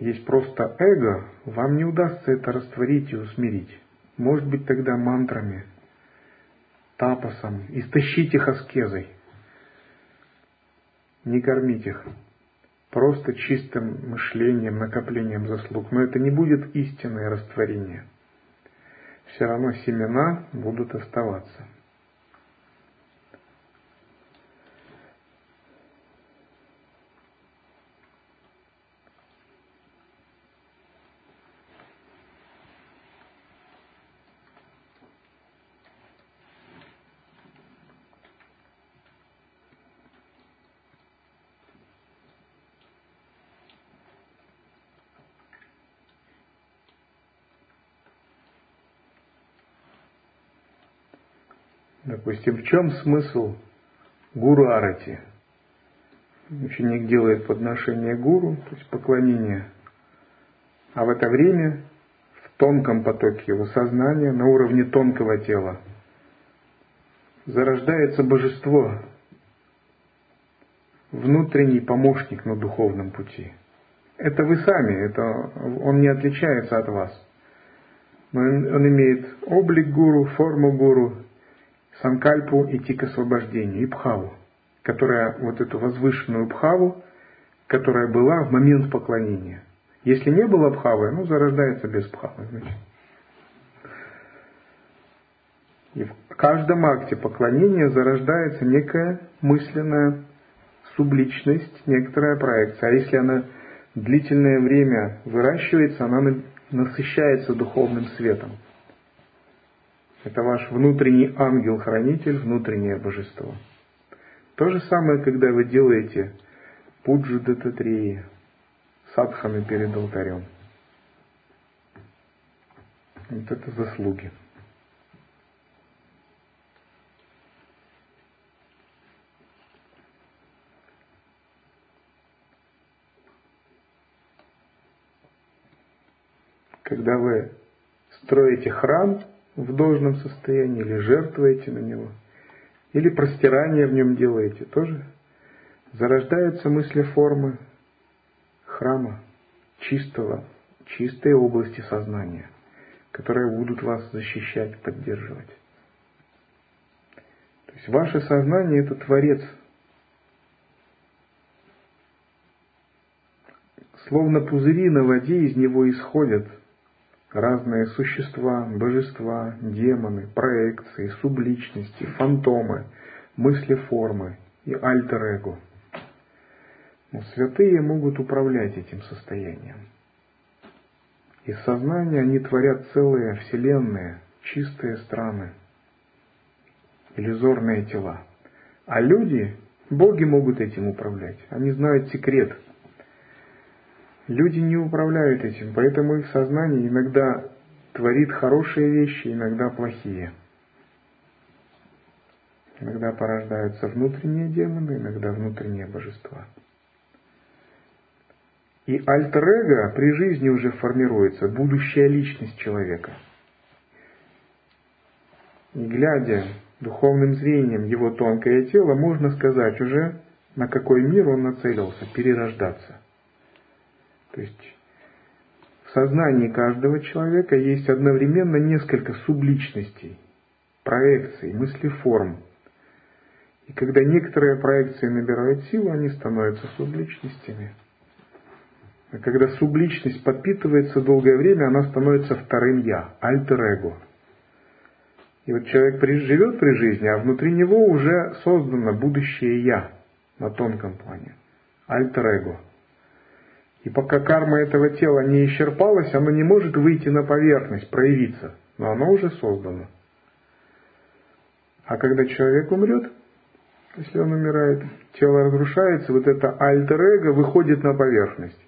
[0.00, 3.80] есть просто эго, вам не удастся это растворить и усмирить.
[4.16, 5.64] Может быть тогда мантрами,
[6.96, 9.08] тапосом, истощить их аскезой.
[11.24, 12.04] Не кормить их.
[12.90, 15.90] Просто чистым мышлением, накоплением заслуг.
[15.92, 18.04] Но это не будет истинное растворение.
[19.26, 21.66] Все равно семена будут оставаться.
[52.28, 53.56] Допустим, в чем смысл
[54.34, 55.18] гуру арати?
[56.50, 59.70] Ученик делает подношение гуру, то есть поклонение,
[60.92, 61.84] а в это время
[62.42, 65.80] в тонком потоке его сознания, на уровне тонкого тела,
[67.46, 69.00] зарождается божество,
[71.12, 73.54] внутренний помощник на духовном пути.
[74.18, 77.26] Это вы сами, это, он не отличается от вас.
[78.34, 81.24] Он, он имеет облик гуру, форму гуру,
[82.02, 84.34] санкальпу идти к освобождению, и бхаву,
[84.82, 87.02] которая вот эту возвышенную бхаву,
[87.66, 89.62] которая была в момент поклонения.
[90.04, 92.76] Если не было бхавы, ну, зарождается без бхавы, значит.
[95.94, 100.24] И в каждом акте поклонения зарождается некая мысленная
[100.96, 102.88] субличность, некоторая проекция.
[102.88, 103.44] А если она
[103.94, 106.36] длительное время выращивается, она
[106.70, 108.52] насыщается духовным светом.
[110.24, 113.54] Это ваш внутренний ангел-хранитель, внутреннее божество.
[114.56, 116.34] То же самое, когда вы делаете
[117.04, 118.24] пуджу дататреи,
[119.14, 120.44] садханы перед алтарем.
[123.30, 124.32] Вот это заслуги.
[136.82, 137.52] Когда вы
[138.22, 139.22] строите храм,
[139.58, 142.12] в должном состоянии, или жертвуете на него,
[142.92, 145.04] или простирание в нем делаете, тоже
[145.94, 147.58] зарождаются мысли формы
[148.64, 149.20] храма,
[149.80, 150.44] чистого,
[150.86, 152.48] чистой области сознания,
[153.10, 155.48] которые будут вас защищать, поддерживать.
[157.66, 159.42] То есть ваше сознание это творец.
[164.06, 166.46] Словно пузыри на воде из него исходят
[167.32, 172.84] разные существа, божества, демоны, проекции, субличности, фантомы,
[173.36, 175.58] мысли-формы и альтер-эго.
[177.12, 179.76] Но святые могут управлять этим состоянием.
[181.44, 185.52] Из сознания они творят целые вселенные, чистые страны,
[187.16, 188.22] иллюзорные тела.
[188.86, 189.56] А люди,
[189.88, 191.38] боги могут этим управлять.
[191.50, 192.56] Они знают секрет–
[194.28, 197.50] Люди не управляют этим, поэтому их сознание иногда
[197.94, 200.32] творит хорошие вещи, иногда плохие.
[202.80, 206.46] Иногда порождаются внутренние демоны, иногда внутренние божества.
[208.84, 213.12] И альтер-эго при жизни уже формируется, будущая личность человека.
[215.72, 216.44] И глядя
[216.80, 220.20] духовным зрением его тонкое тело, можно сказать уже,
[220.54, 223.00] на какой мир он нацелился, перерождаться.
[224.32, 224.76] То есть
[225.86, 230.18] в сознании каждого человека есть одновременно несколько субличностей,
[230.84, 232.38] проекций, мыслеформ.
[233.66, 237.74] И когда некоторые проекции набирают силу, они становятся субличностями.
[239.10, 243.96] А когда субличность подпитывается долгое время, она становится вторым «я», альтер-эго.
[245.46, 249.92] И вот человек живет при жизни, а внутри него уже создано будущее «я»
[250.38, 251.34] на тонком плане,
[251.86, 252.58] альтер-эго.
[253.84, 258.90] И пока карма этого тела не исчерпалась, оно не может выйти на поверхность, проявиться, но
[258.90, 259.86] оно уже создано.
[261.86, 263.12] А когда человек умрет,
[263.96, 264.82] если он умирает,
[265.14, 268.60] тело разрушается, вот это альтер-эго выходит на поверхность.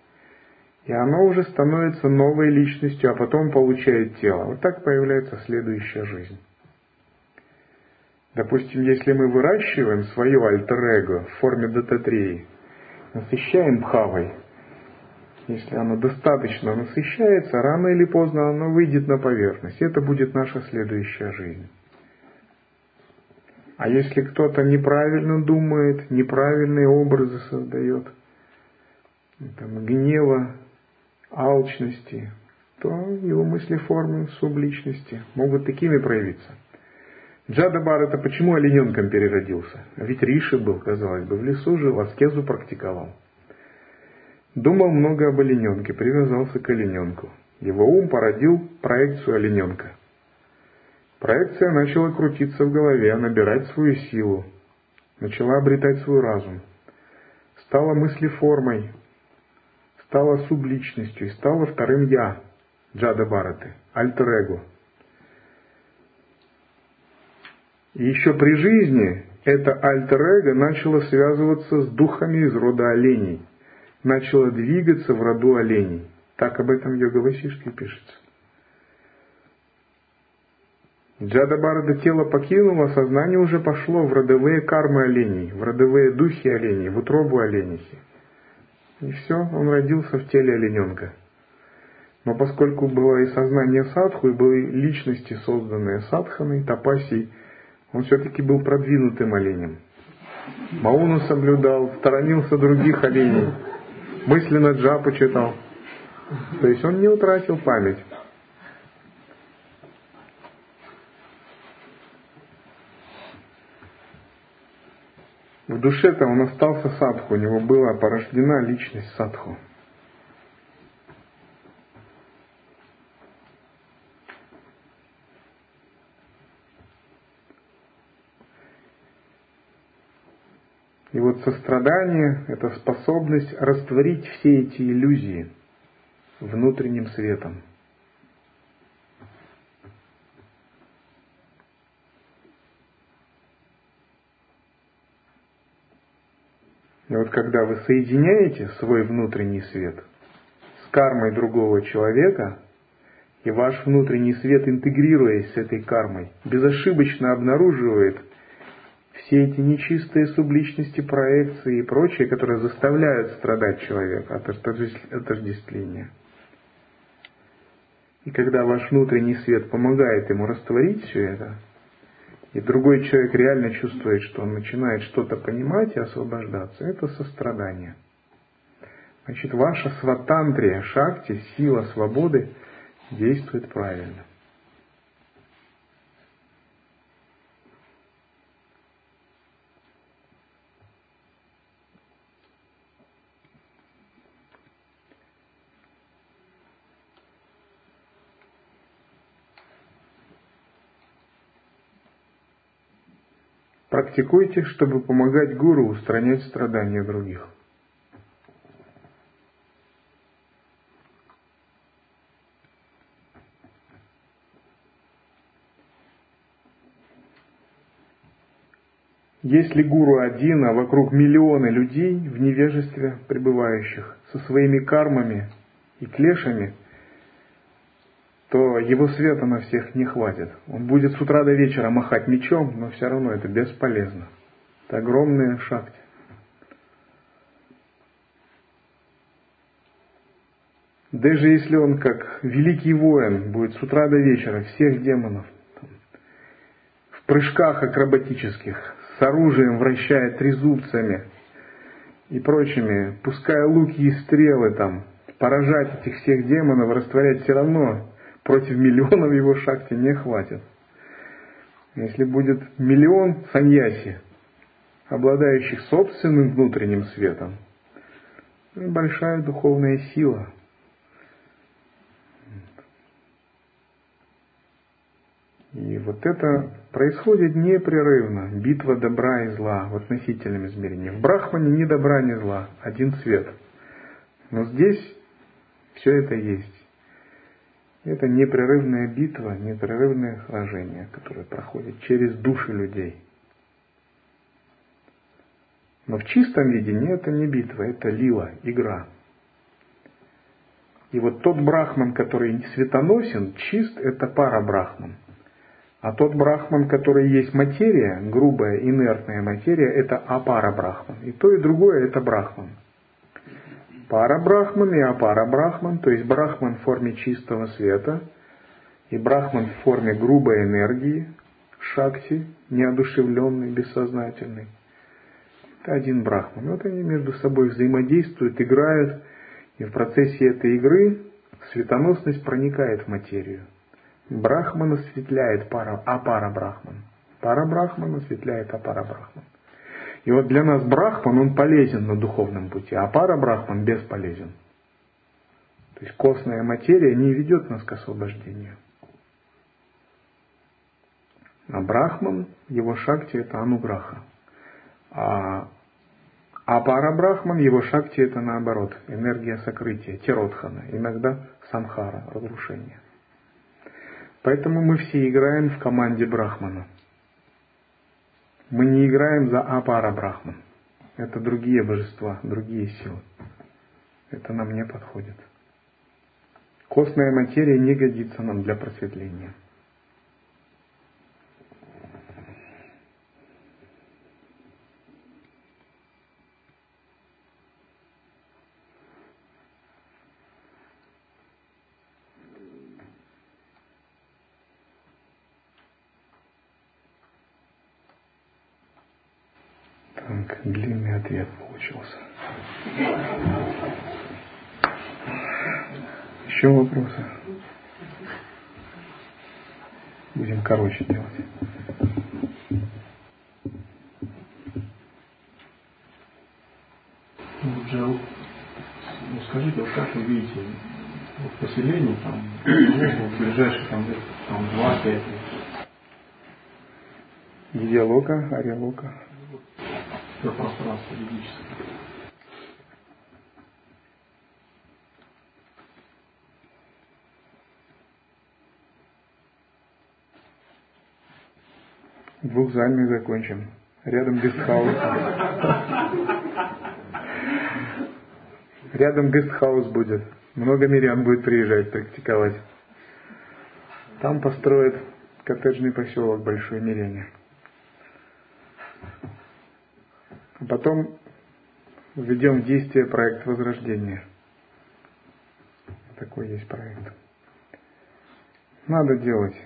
[0.87, 4.45] И оно уже становится новой личностью, а потом получает тело.
[4.45, 6.39] Вот так появляется следующая жизнь.
[8.35, 12.47] Допустим, если мы выращиваем свое альтер-эго в форме дататреи,
[13.13, 14.33] насыщаем бхавой,
[15.51, 19.81] если оно достаточно насыщается, рано или поздно оно выйдет на поверхность.
[19.81, 21.69] Это будет наша следующая жизнь.
[23.77, 28.07] А если кто-то неправильно думает, неправильные образы создает,
[29.59, 30.51] там, гнева,
[31.31, 32.31] алчности,
[32.81, 32.89] то
[33.23, 36.53] его мысли формы субличности могут такими проявиться.
[37.51, 39.81] Джадабар это почему олененком переродился?
[39.97, 43.15] Ведь Риши был, казалось бы, в лесу жил, аскезу практиковал.
[44.55, 47.31] Думал много об олененке, привязался к олененку.
[47.61, 49.93] Его ум породил проекцию олененка.
[51.21, 54.45] Проекция начала крутиться в голове, набирать свою силу,
[55.21, 56.61] начала обретать свой разум.
[57.67, 58.91] Стала мыслеформой,
[60.07, 62.41] стала субличностью и стала вторым «я»
[62.97, 64.63] Джада Бараты, альтер-эго.
[67.95, 73.43] И еще при жизни это альтер-эго начало связываться с духами из рода оленей,
[74.03, 76.07] начало двигаться в роду оленей.
[76.37, 78.15] Так об этом Йога пишется.
[81.23, 86.89] Джада Барада тело покинуло, сознание уже пошло в родовые кармы оленей, в родовые духи оленей,
[86.89, 87.99] в утробу оленихи.
[89.03, 91.13] И все, он родился в теле олененка.
[92.25, 97.31] Но поскольку было и сознание садху, и были личности, созданные садханой, тапасией,
[97.93, 99.77] он все-таки был продвинутым оленем.
[100.73, 103.53] Мауну соблюдал, сторонился других оленей,
[104.31, 105.55] мысленно джапу читал.
[106.61, 107.99] То есть он не утратил память.
[115.67, 119.57] В душе-то он остался садху, у него была порождена личность садху.
[131.13, 135.51] И вот сострадание– это способность растворить все эти иллюзии
[136.41, 137.63] внутренним светом–
[147.11, 149.97] И вот когда вы соединяете свой внутренний свет
[150.85, 152.61] с кармой другого человека,
[153.43, 158.21] и ваш внутренний свет, интегрируясь с этой кармой, безошибочно обнаруживает
[159.23, 166.11] все эти нечистые субличности, проекции и прочее, которые заставляют страдать человека от отождествления.
[168.25, 171.55] И когда ваш внутренний свет помогает ему растворить все это,
[172.53, 177.95] и другой человек реально чувствует, что он начинает что-то понимать и освобождаться, это сострадание.
[179.25, 182.51] Значит, ваша сватантрия, шакти, сила свободы
[183.13, 184.25] действует правильно.
[204.11, 207.47] Практикуйте, чтобы помогать гуру устранять страдания других.
[219.45, 225.47] Если гуру один, а вокруг миллионы людей в невежестве пребывающих, со своими кармами
[226.01, 226.75] и клешами,
[228.51, 230.51] то его света на всех не хватит.
[230.67, 234.27] Он будет с утра до вечера махать мечом, но все равно это бесполезно.
[234.89, 235.93] Это огромные шахты.
[241.13, 245.47] Даже если он как великий воин будет с утра до вечера всех демонов
[247.11, 251.25] в прыжках акробатических, с оружием вращая трезубцами
[252.31, 255.05] и прочими, пуская луки и стрелы там,
[255.39, 258.10] поражать этих всех демонов, растворять все равно
[258.43, 260.63] против миллионов его шахте не хватит.
[261.97, 264.19] Если будет миллион саньяси,
[265.09, 267.57] обладающих собственным внутренним светом,
[268.75, 270.49] большая духовная сила–
[275.73, 281.11] И вот это происходит непрерывно, битва добра и зла в относительном измерении.
[281.11, 283.49] В Брахмане ни добра, ни зла, один цвет.
[284.51, 285.17] Но здесь
[285.95, 286.80] все это есть.
[288.05, 293.17] Это непрерывная битва, непрерывное сражение, которое проходит через души людей.
[296.07, 299.07] Но в чистом виде не это не битва, это лила, игра.
[301.13, 305.17] И вот тот брахман, который светоносен, чист, это пара брахман–
[306.01, 311.19] а тот брахман, который есть материя, грубая, инертная материя, это апара брахман.
[311.25, 312.71] И то, и другое это брахман.
[314.11, 318.21] Пара брахман и апара брахман, то есть брахман в форме чистого света
[319.11, 321.29] и брахман в форме грубой энергии,
[321.79, 324.67] шакти, неодушевленный, бессознательный.
[325.83, 326.71] Это один брахман.
[326.71, 329.23] Вот они между собой взаимодействуют, играют,
[329.79, 331.19] и в процессе этой игры
[331.73, 333.61] светоносность проникает в материю.
[334.29, 336.97] Брахман осветляет пара, апара Брахман.
[337.41, 339.45] Пара Брахман осветляет апара Брахман.
[340.25, 344.53] И вот для нас Брахман, он полезен на духовном пути, а пара Брахман бесполезен.
[345.95, 348.77] То есть костная материя не ведет нас к освобождению.
[351.69, 354.19] А Брахман, его шакти это ануграха.
[355.11, 355.69] А,
[356.67, 361.39] а пара Брахман, его шакти это наоборот, энергия сокрытия, тиротхана, иногда
[361.71, 362.99] самхара, разрушение.
[364.43, 366.87] Поэтому мы все играем в команде Брахмана.
[368.71, 370.63] Мы не играем за Апара Брахман.
[371.17, 373.19] Это другие божества, другие силы.
[374.31, 375.35] Это нам не подходит.
[376.89, 379.53] Костная материя не годится нам для просветления.
[400.15, 402.17] Так, длинный ответ получился.
[406.47, 407.25] Еще вопросы?
[410.35, 411.27] Будем короче делать.
[417.65, 420.61] Ну, Джел, ну, скажите, вот как вы видите
[421.41, 424.07] вот поселение там, ну, в ближайшие там,
[424.49, 425.23] там 2-5 лет?
[427.91, 429.13] Диалога, ариалога
[430.39, 432.20] все пространство ведическое.
[442.43, 443.67] Двух зальных закончим.
[444.05, 444.97] Рядом гестхаус.
[448.95, 450.23] Рядом гестхаус будет.
[450.55, 452.57] Много мирян будет приезжать практиковать.
[454.21, 454.97] Там построят
[455.45, 457.27] коттеджный поселок Большое Мирение.
[460.61, 461.19] А потом
[462.17, 464.25] введем в действие проект возрождения.
[466.17, 467.13] Такой есть проект.
[468.87, 469.57] Надо делать.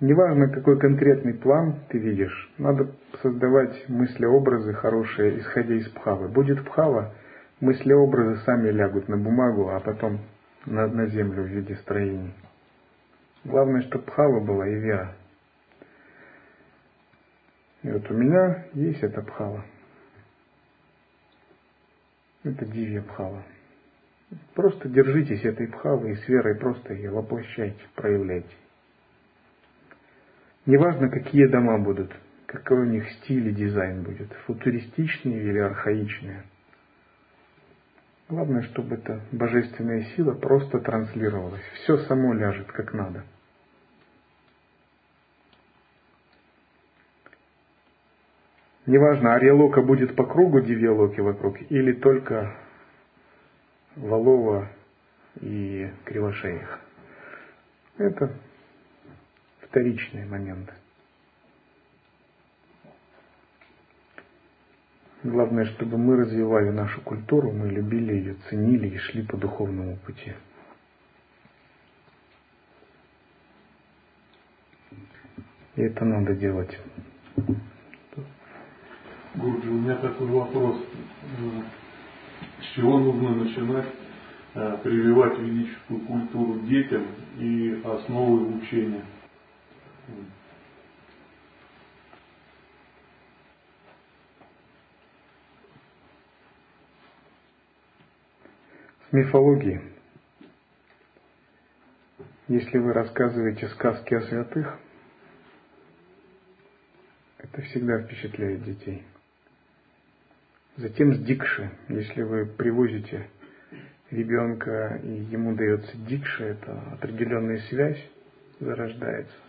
[0.00, 2.90] Неважно, какой конкретный план ты видишь, надо
[3.22, 6.28] создавать мысли-образы хорошие, исходя из пхавы.
[6.28, 7.14] Будет пхава,
[7.60, 10.18] мысли-образы сами лягут на бумагу, а потом
[10.66, 12.34] на, на землю в виде строений.
[13.44, 15.14] Главное, чтобы пхава была и вера.
[17.82, 19.64] И вот у меня есть эта пхава.
[22.42, 23.42] Это дивья пхава.
[24.54, 28.54] Просто держитесь этой пхавы и с верой просто ее воплощайте, проявляйте.
[30.66, 32.10] Неважно, какие дома будут,
[32.46, 36.44] какой у них стиль и дизайн будет, футуристичные или архаичные.
[38.30, 41.60] Главное, чтобы эта божественная сила просто транслировалась.
[41.74, 43.24] Все само ляжет как надо.
[48.86, 52.54] Неважно, Ариалока будет по кругу Дивьялоки вокруг или только
[53.96, 54.70] Валова
[55.40, 56.80] и кривошеях.
[57.96, 58.34] Это
[59.74, 60.72] вторичные моменты.
[65.24, 70.32] Главное, чтобы мы развивали нашу культуру, мы любили ее, ценили и шли по духовному пути.
[75.74, 76.78] И это надо делать.
[79.34, 80.76] Гурджи, у меня такой вопрос.
[82.60, 83.88] С чего нужно начинать
[84.54, 87.04] э, прививать ведическую культуру детям
[87.38, 89.04] и основы учения?
[99.08, 99.80] С мифологии.
[102.48, 104.78] Если вы рассказываете сказки о святых,
[107.38, 109.04] это всегда впечатляет детей.
[110.76, 111.70] Затем с дикши.
[111.88, 113.30] Если вы привозите
[114.10, 118.04] ребенка и ему дается дикша, это определенная связь
[118.60, 119.43] зарождается.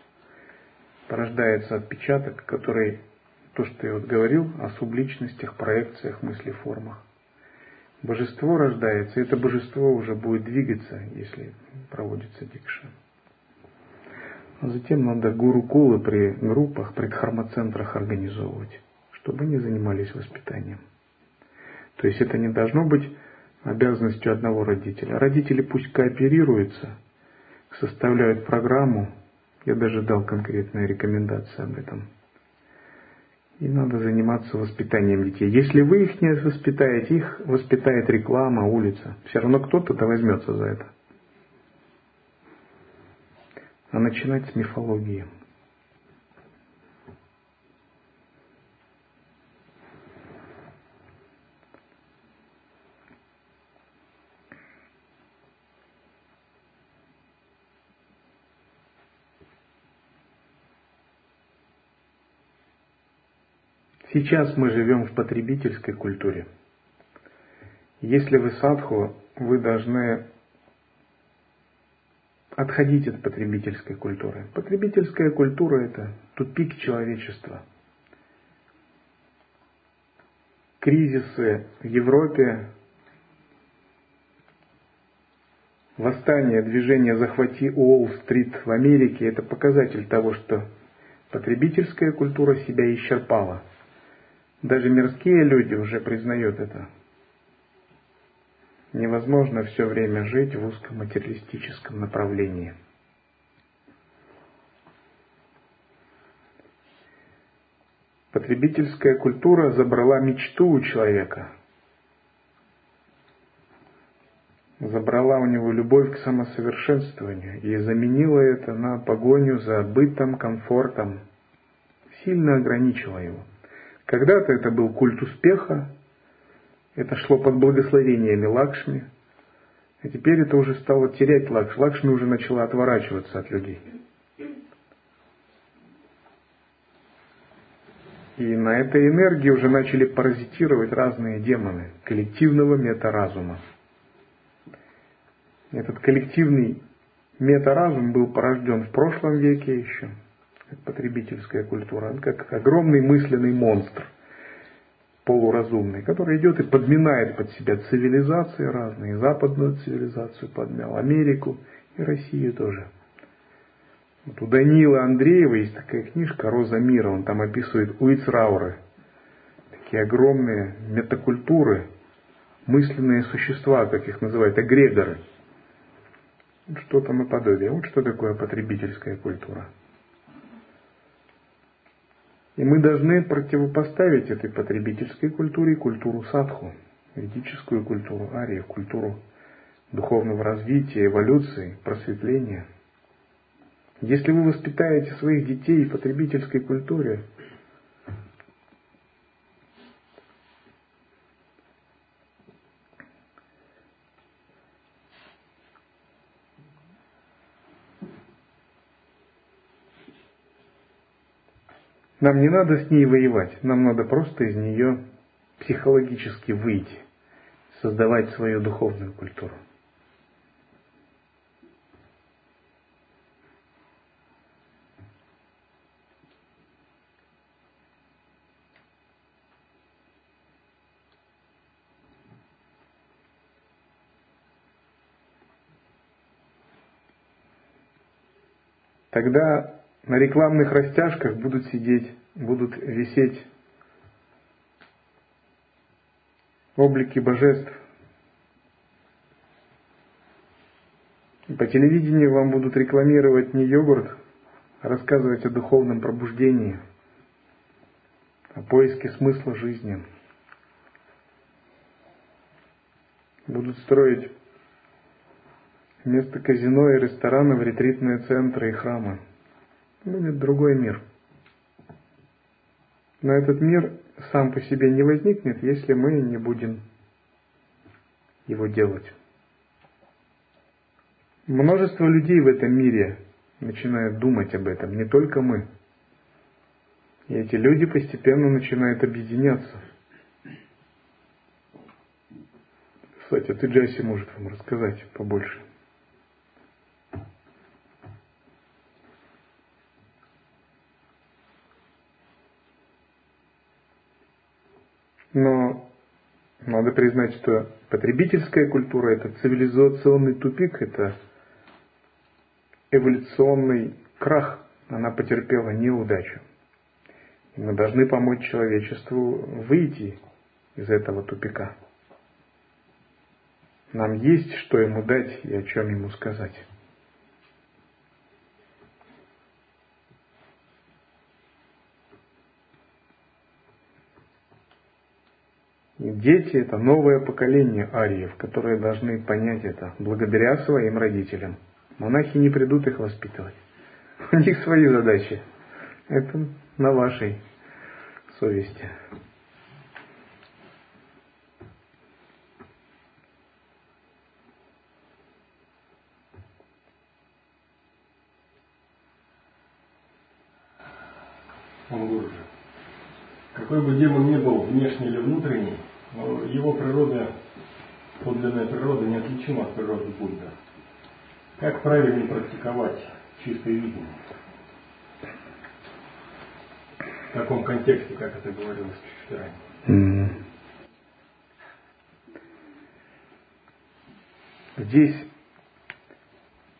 [1.08, 3.00] Порождается отпечаток, который,
[3.54, 7.04] то, что я вот говорил, о субличностях, проекциях, мыслеформах.
[8.02, 11.54] Божество рождается, и это божество уже будет двигаться, если
[11.90, 12.88] проводится дикша.
[14.62, 18.82] А затем надо гуру-кулы при группах, при дхармоцентрах организовывать,
[19.12, 20.80] чтобы они занимались воспитанием.
[21.98, 23.04] То есть это не должно быть
[23.64, 25.18] обязанностью одного родителя.
[25.18, 26.92] Родители пусть кооперируются,
[27.80, 29.10] составляют программу.
[29.66, 32.04] Я даже дал конкретные рекомендации об этом.
[33.60, 35.50] И надо заниматься воспитанием детей.
[35.50, 39.16] Если вы их не воспитаете, их воспитает реклама, улица.
[39.26, 40.88] Все равно кто-то-то возьмется за это.
[43.92, 45.26] А начинать с мифологии.
[64.16, 66.48] Сейчас мы живем в потребительской культуре.
[68.00, 70.28] Если вы садху, вы должны
[72.56, 74.46] отходить от потребительской культуры.
[74.54, 77.64] Потребительская культура– это тупик человечества.
[80.80, 82.70] Кризисы в Европе,
[85.98, 90.64] восстание, движение «Захвати Уолл-стрит» в Америке– это показатель того, что
[91.32, 93.62] потребительская культура себя исчерпала–
[94.68, 96.88] даже мирские люди уже признают это.
[98.94, 102.74] Невозможно все время жить в узком материалистическом направлении.
[108.32, 111.52] Потребительская культура забрала мечту у человека,
[114.80, 121.22] забрала у него любовь к самосовершенствованию и заменила это на погоню за бытом, комфортом,
[122.24, 123.40] сильно ограничила его–
[124.06, 125.90] когда-то это был культ успеха,
[126.96, 129.06] это шло под благословениями Лакшми,
[130.02, 131.82] а теперь это уже стало терять Лакшми.
[131.82, 133.80] Лакшми уже начала отворачиваться от людей.
[138.38, 143.60] И на этой энергии уже начали паразитировать разные демоны коллективного метаразума.
[145.72, 146.84] Этот коллективный
[147.40, 150.10] метаразум был порожден в прошлом веке еще–
[150.84, 154.06] потребительская культура, он как огромный мысленный монстр,
[155.24, 161.58] полуразумный, который идет и подминает под себя цивилизации разные, западную цивилизацию подмял, Америку
[161.98, 162.88] и Россию тоже.
[164.26, 168.78] Вот у Данила Андреева есть такая книжка «Роза мира», он там описывает уицрауры,
[169.70, 171.88] такие огромные метакультуры,
[172.66, 175.18] мысленные существа, как их называют, эгрегоры.
[176.88, 177.70] Что-то наподобие.
[177.70, 179.68] Вот что такое потребительская культура.
[182.58, 186.72] И мы должны противопоставить этой потребительской культуре культуру садху,
[187.16, 189.20] ведическую культуру арии, культуру
[189.92, 192.66] духовного развития, эволюции, просветления.
[194.02, 197.22] Если вы воспитаете своих детей в потребительской культуре,
[212.26, 215.06] Нам не надо с ней воевать, нам надо просто из нее
[215.60, 216.98] психологически выйти,
[217.84, 219.54] создавать свою духовную культуру.
[239.12, 243.44] Тогда на рекламных растяжках будут сидеть, будут висеть
[246.76, 247.72] облики божеств.
[251.48, 254.16] И по телевидению вам будут рекламировать не йогурт,
[254.82, 256.80] а рассказывать о духовном пробуждении,
[258.54, 260.04] о поиске смысла жизни.
[263.48, 264.32] Будут строить
[266.04, 269.20] вместо казино и ресторанов ретритные центры и храмы.
[270.06, 271.02] Будет другой мир.
[273.24, 273.94] Но этот мир
[274.32, 276.82] сам по себе не возникнет, если мы не будем
[278.46, 279.12] его делать.
[281.48, 283.18] Множество людей в этом мире
[283.60, 285.68] начинают думать об этом, не только мы.
[287.28, 289.82] И эти люди постепенно начинают объединяться.
[293.24, 295.60] Кстати, ты Джесси может вам рассказать побольше.
[305.36, 305.86] Но
[306.66, 311.18] надо признать, что потребительская культура– это цивилизационный тупик, это
[312.90, 314.60] эволюционный крах.
[314.88, 316.40] Она потерпела неудачу.
[317.58, 320.18] И мы должны помочь человечеству выйти
[320.78, 321.76] из этого тупика.
[323.92, 326.56] Нам есть что ему дать и о чем ему сказать.
[336.12, 341.58] Дети– это новое поколение ариев, которые должны понять это благодаря своим родителям.
[341.98, 343.56] Монахи не придут их воспитывать.
[344.32, 345.42] У них свои задачи.
[346.08, 346.46] Это
[346.78, 347.42] на вашей
[348.40, 348.86] совести.
[361.90, 362.30] Он
[363.56, 365.78] Какой бы демон ни был, внешний или внутренний,
[366.14, 367.32] его природа,
[368.24, 370.52] подлинная природа неотличима от природы Будда.
[371.60, 373.00] Как правильно практиковать
[373.44, 374.06] чистое видение?
[377.30, 378.98] В таком контексте, как это говорилось
[379.28, 380.30] чуть ранее.
[384.78, 385.16] Здесь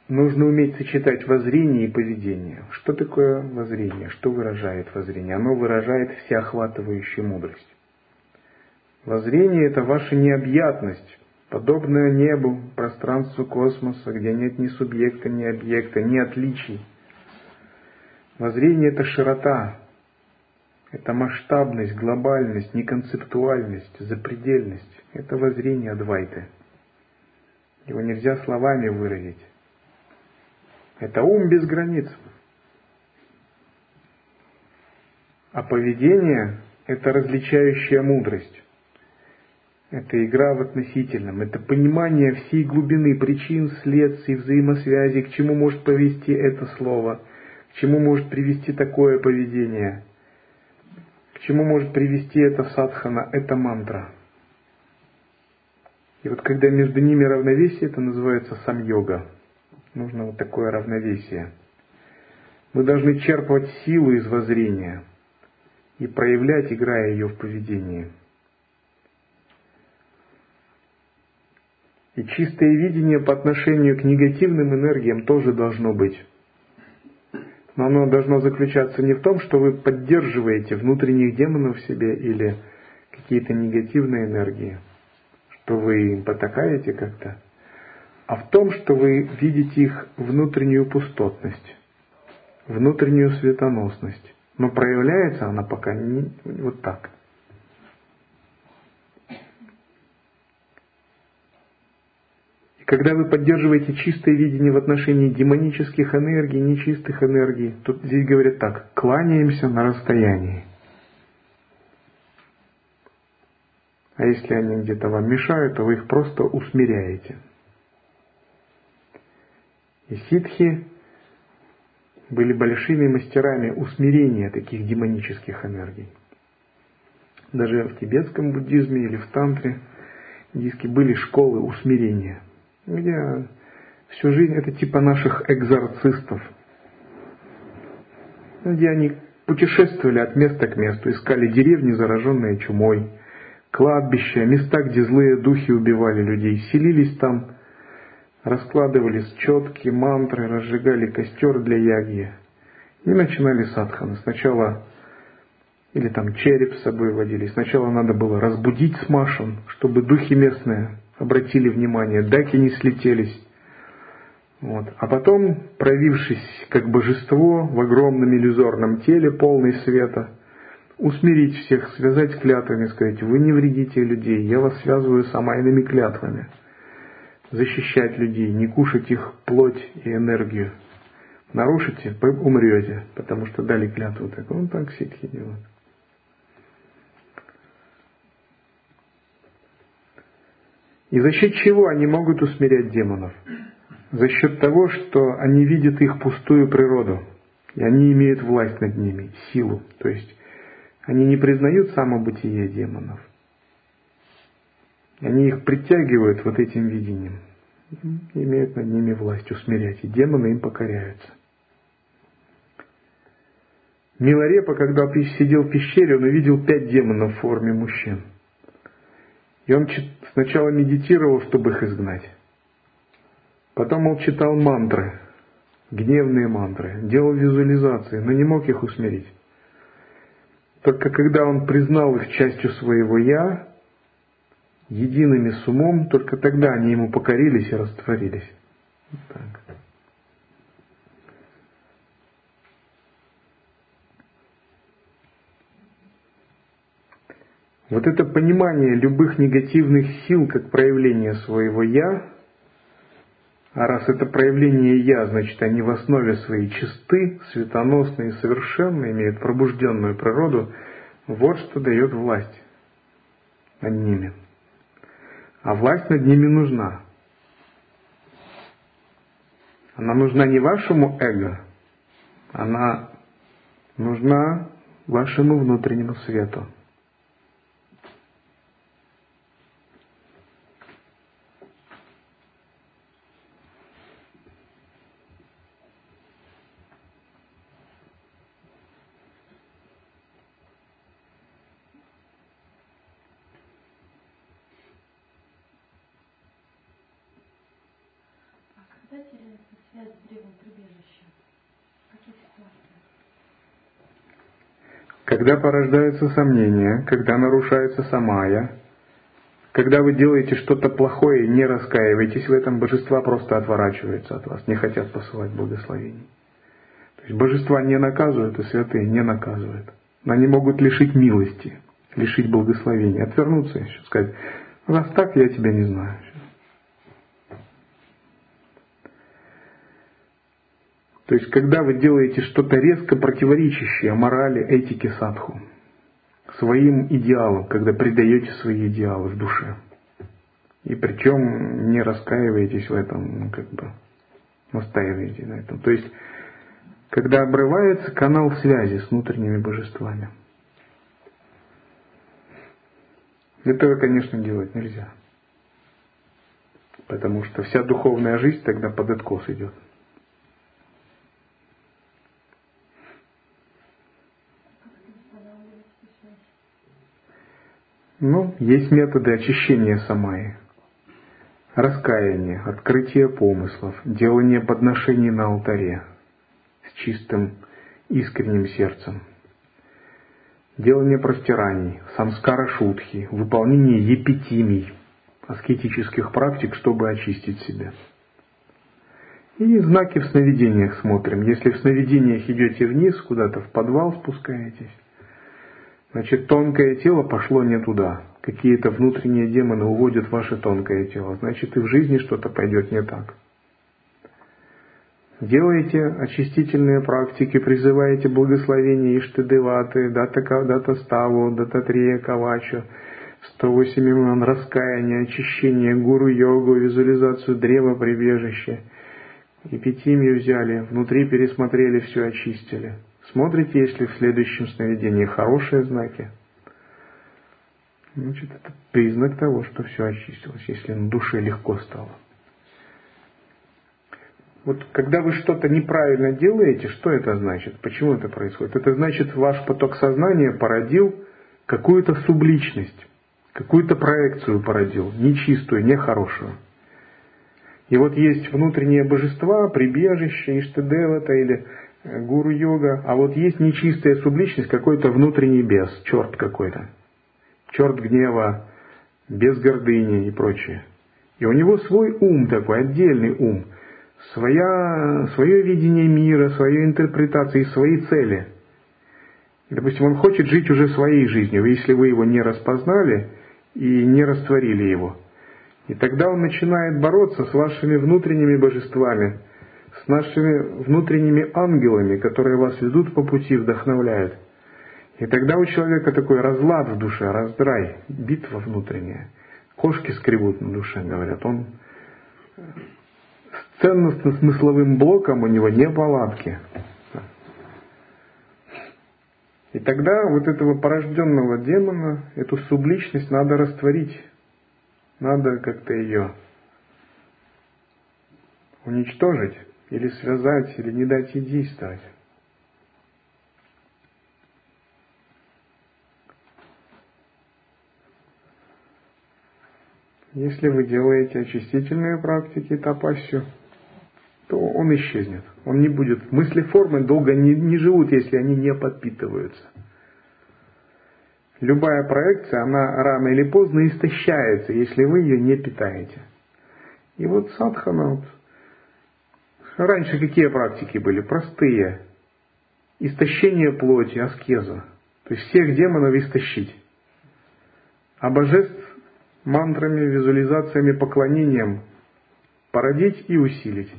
[0.10, 2.64] нужно уметь сочетать воззрение и поведение.
[2.72, 4.10] Что такое воззрение?
[4.10, 5.36] Что выражает воззрение?
[5.36, 7.75] Оно выражает всеохватывающую мудрость.
[9.06, 16.18] Воззрение– это ваша необъятность, подобная небу, пространству космоса, где нет ни субъекта, ни объекта, ни
[16.18, 16.84] отличий.
[18.40, 19.78] Воззрение– это широта,
[20.92, 25.04] это масштабность, глобальность, неконцептуальность, запредельность.
[25.14, 26.48] Это воззрение Адвайты.
[27.86, 29.46] Его нельзя словами выразить.
[31.00, 32.10] Это ум без границ.
[35.52, 38.65] А поведение– это различающая мудрость.
[39.96, 46.34] Это игра в относительном, это понимание всей глубины причин, следствий, взаимосвязи, к чему может повести
[46.34, 47.22] это слово,
[47.72, 50.04] к чему может привести такое поведение,
[51.34, 54.10] к чему может привести это садхана, это мантра.
[56.24, 59.26] И вот когда между ними равновесие, это называется сам йога.
[59.94, 61.52] Нужно вот такое равновесие.
[62.74, 65.04] Мы должны черпать силу из воззрения
[66.00, 68.10] и проявлять, играя ее в поведении.
[72.16, 76.18] И чистое видение по отношению к негативным энергиям тоже должно быть.
[77.76, 82.56] Но оно должно заключаться не в том, что вы поддерживаете внутренних демонов в себе или
[83.12, 84.78] какие-то негативные энергии,
[85.50, 87.38] что вы им потакаете как-то,
[88.28, 91.76] а в том, что вы видите их внутреннюю пустотность,
[92.68, 94.36] внутреннюю светоносность.
[94.58, 97.10] Но проявляется она пока не вот так.
[102.86, 108.94] Когда вы поддерживаете чистое видение в отношении демонических энергий, нечистых энергий, тут здесь говорят так,
[108.94, 110.64] кланяемся на расстоянии.
[114.18, 117.38] А если они где-то вам мешают, то вы их просто усмиряете.
[120.10, 120.86] И ситхи
[122.30, 126.08] были большими мастерами усмирения таких демонических энергий.
[127.52, 129.80] Даже в тибетском буддизме или в тантре
[130.54, 132.44] индийские были школы усмирения–
[132.86, 133.48] где
[134.10, 136.42] всю жизнь это типа наших экзорцистов,
[138.64, 139.14] где они
[139.46, 143.10] путешествовали от места к месту, искали деревни, зараженные чумой,
[143.72, 147.52] кладбища, места, где злые духи убивали людей, селились там,
[148.44, 152.32] раскладывали четки, мантры, разжигали костер для яги
[153.04, 154.18] и начинали садханы.
[154.18, 154.84] Сначала
[155.94, 157.48] или там череп с собой водили.
[157.48, 163.42] Сначала надо было разбудить смашен, чтобы духи местные обратили внимание, даки не слетелись.
[164.62, 164.86] Вот.
[164.98, 170.32] А потом, проявившись как божество в огромном иллюзорном теле, полный света,
[170.98, 176.48] усмирить всех, связать клятвами, сказать, вы не вредите людей, я вас связываю с амайными клятвами.
[177.52, 180.72] Защищать людей, не кушать их плоть и энергию.
[181.54, 184.30] Нарушите, умрете, потому что дали клятву.
[184.30, 185.60] Так он так ситхи делает.
[191.16, 193.32] И за счет чего они могут усмирять демонов?
[194.12, 197.24] За счет того, что они видят их пустую природу,
[197.74, 199.82] и они имеют власть над ними, силу.
[200.00, 200.36] То есть
[201.04, 203.22] они не признают самобытие демонов.
[205.22, 207.40] Они их притягивают вот этим видением,
[208.34, 211.32] имеют над ними власть усмирять, и демоны им покоряются.
[214.20, 215.08] Милорепа, когда
[215.38, 218.24] сидел в пещере, он увидел пять демонов в форме мужчин–
[219.66, 219.88] и он
[220.34, 222.30] сначала медитировал, чтобы их изгнать.
[223.74, 225.20] Потом он читал мантры,
[225.92, 229.28] гневные мантры, делал визуализации, но не мог их усмирить.
[230.82, 233.68] Только когда он признал их частью своего «я»,
[234.90, 238.48] едиными с умом, только тогда они ему покорились и растворились.
[239.30, 239.65] Так.
[247.96, 252.30] Вот это понимание любых негативных сил как проявление своего «я»,
[253.74, 260.18] а раз это проявление «я», значит, они в основе своей чисты, светоносные и имеют пробужденную
[260.18, 260.74] природу,
[261.28, 262.62] вот что дает власть
[263.80, 264.34] над ними.
[265.64, 267.00] А власть над ними нужна.
[269.96, 271.62] Она нужна не вашему эго,
[272.52, 273.12] она
[273.96, 274.68] нужна
[275.08, 276.68] вашему внутреннему свету.
[305.36, 308.72] Когда порождаются сомнения, когда нарушается самая,
[309.74, 314.66] когда вы делаете что-то плохое и не раскаиваетесь в этом, божества просто отворачиваются от вас,
[314.66, 316.26] не хотят посылать благословений.
[317.18, 319.92] То есть божества не наказывают, и святые не наказывают.
[320.24, 321.80] Но они могут лишить милости,
[322.16, 324.34] лишить благословения, отвернуться еще, сказать,
[324.88, 326.18] раз так, я тебя не знаю.
[331.26, 335.60] То есть, когда вы делаете что-то резко противоречащее морали, этике садху,
[336.60, 339.76] своим идеалам, когда предаете свои идеалы в душе.
[340.84, 343.92] И причем не раскаиваетесь в этом, ну, как бы
[344.72, 345.80] настаиваете на этом.
[345.80, 346.06] То есть,
[347.10, 350.30] когда обрывается канал связи с внутренними божествами.
[353.64, 355.10] Этого, конечно, делать нельзя.
[357.08, 359.74] Потому что вся духовная жизнь тогда под откос идет.
[368.20, 370.56] Ну, есть методы очищения самаи.
[371.76, 376.02] Раскаяние, открытие помыслов, делание подношений на алтаре
[376.88, 377.56] с чистым,
[378.08, 379.22] искренним сердцем.
[380.78, 384.94] Делание простираний, самскара шутхи, выполнение епитимий,
[385.48, 387.92] аскетических практик, чтобы очистить себя.
[389.58, 391.42] И знаки в сновидениях смотрим.
[391.42, 394.92] Если в сновидениях идете вниз, куда-то в подвал спускаетесь,
[396.16, 398.22] Значит, тонкое тело пошло не туда.
[398.40, 401.36] Какие-то внутренние демоны уводят ваше тонкое тело.
[401.42, 403.34] Значит, и в жизни что-то пойдет не так.
[405.42, 412.84] Делаете очистительные практики, призываете благословение Иштадеваты, Дата, дата Ставу, Дататрея Кавачу,
[413.56, 418.80] 108 имен, раскаяние, очищение, гуру-йогу, визуализацию древа прибежища.
[419.70, 422.94] Эпитимию взяли, внутри пересмотрели, все очистили.
[423.32, 426.30] Смотрите, если в следующем сновидении хорошие знаки,
[428.16, 432.12] значит, это признак того, что все очистилось, если на душе легко стало.
[434.66, 437.80] Вот когда вы что-то неправильно делаете, что это значит?
[437.82, 438.76] Почему это происходит?
[438.76, 441.24] Это значит, ваш поток сознания породил
[441.68, 443.08] какую-то субличность,
[443.54, 446.54] какую-то проекцию породил, нечистую, нехорошую.
[447.90, 451.66] И вот есть внутренние божества, прибежище, Иштадевата или
[452.06, 456.90] гуру-йога, а вот есть нечистая субличность, какой-то внутренний бес, черт какой-то.
[457.72, 458.66] Черт гнева,
[459.28, 460.84] без гордыни и прочее.
[461.40, 463.66] И у него свой ум такой, отдельный ум,
[464.34, 468.48] своя, свое видение мира, свою интерпретацию и свои цели.
[469.70, 473.30] И, допустим, он хочет жить уже своей жизнью, если вы его не распознали
[473.74, 475.18] и не растворили его.
[475.88, 479.40] И тогда он начинает бороться с вашими внутренними божествами,
[480.08, 484.38] нашими внутренними ангелами, которые вас ведут по пути, вдохновляют.
[485.18, 489.30] И тогда у человека такой разлад в душе, раздрай, битва внутренняя.
[489.76, 491.46] Кошки скребут на душе, говорят.
[491.46, 491.66] Он
[492.58, 496.60] с ценностно-смысловым блоком у него не палатки.
[499.74, 504.24] И тогда вот этого порожденного демона, эту субличность надо растворить.
[505.20, 506.32] Надо как-то ее
[508.86, 509.58] уничтожить,
[509.90, 512.02] или связать, или не дать ей действовать.
[520.34, 523.46] Если вы делаете очистительные практики тапасью,
[524.48, 525.44] то он исчезнет.
[525.64, 526.30] Он не будет.
[526.32, 529.64] Мысли формы долго не, не живут, если они не подпитываются.
[531.62, 536.22] Любая проекция, она рано или поздно истощается, если вы ее не питаете.
[537.18, 538.22] И вот садхана,
[539.78, 541.22] раньше какие практики были?
[541.22, 542.02] Простые.
[543.00, 544.86] Истощение плоти, аскеза.
[545.26, 546.76] То есть всех демонов истощить.
[548.20, 548.98] А божеств
[549.44, 551.82] мантрами, визуализациями, поклонением
[552.72, 553.92] породить и усилить.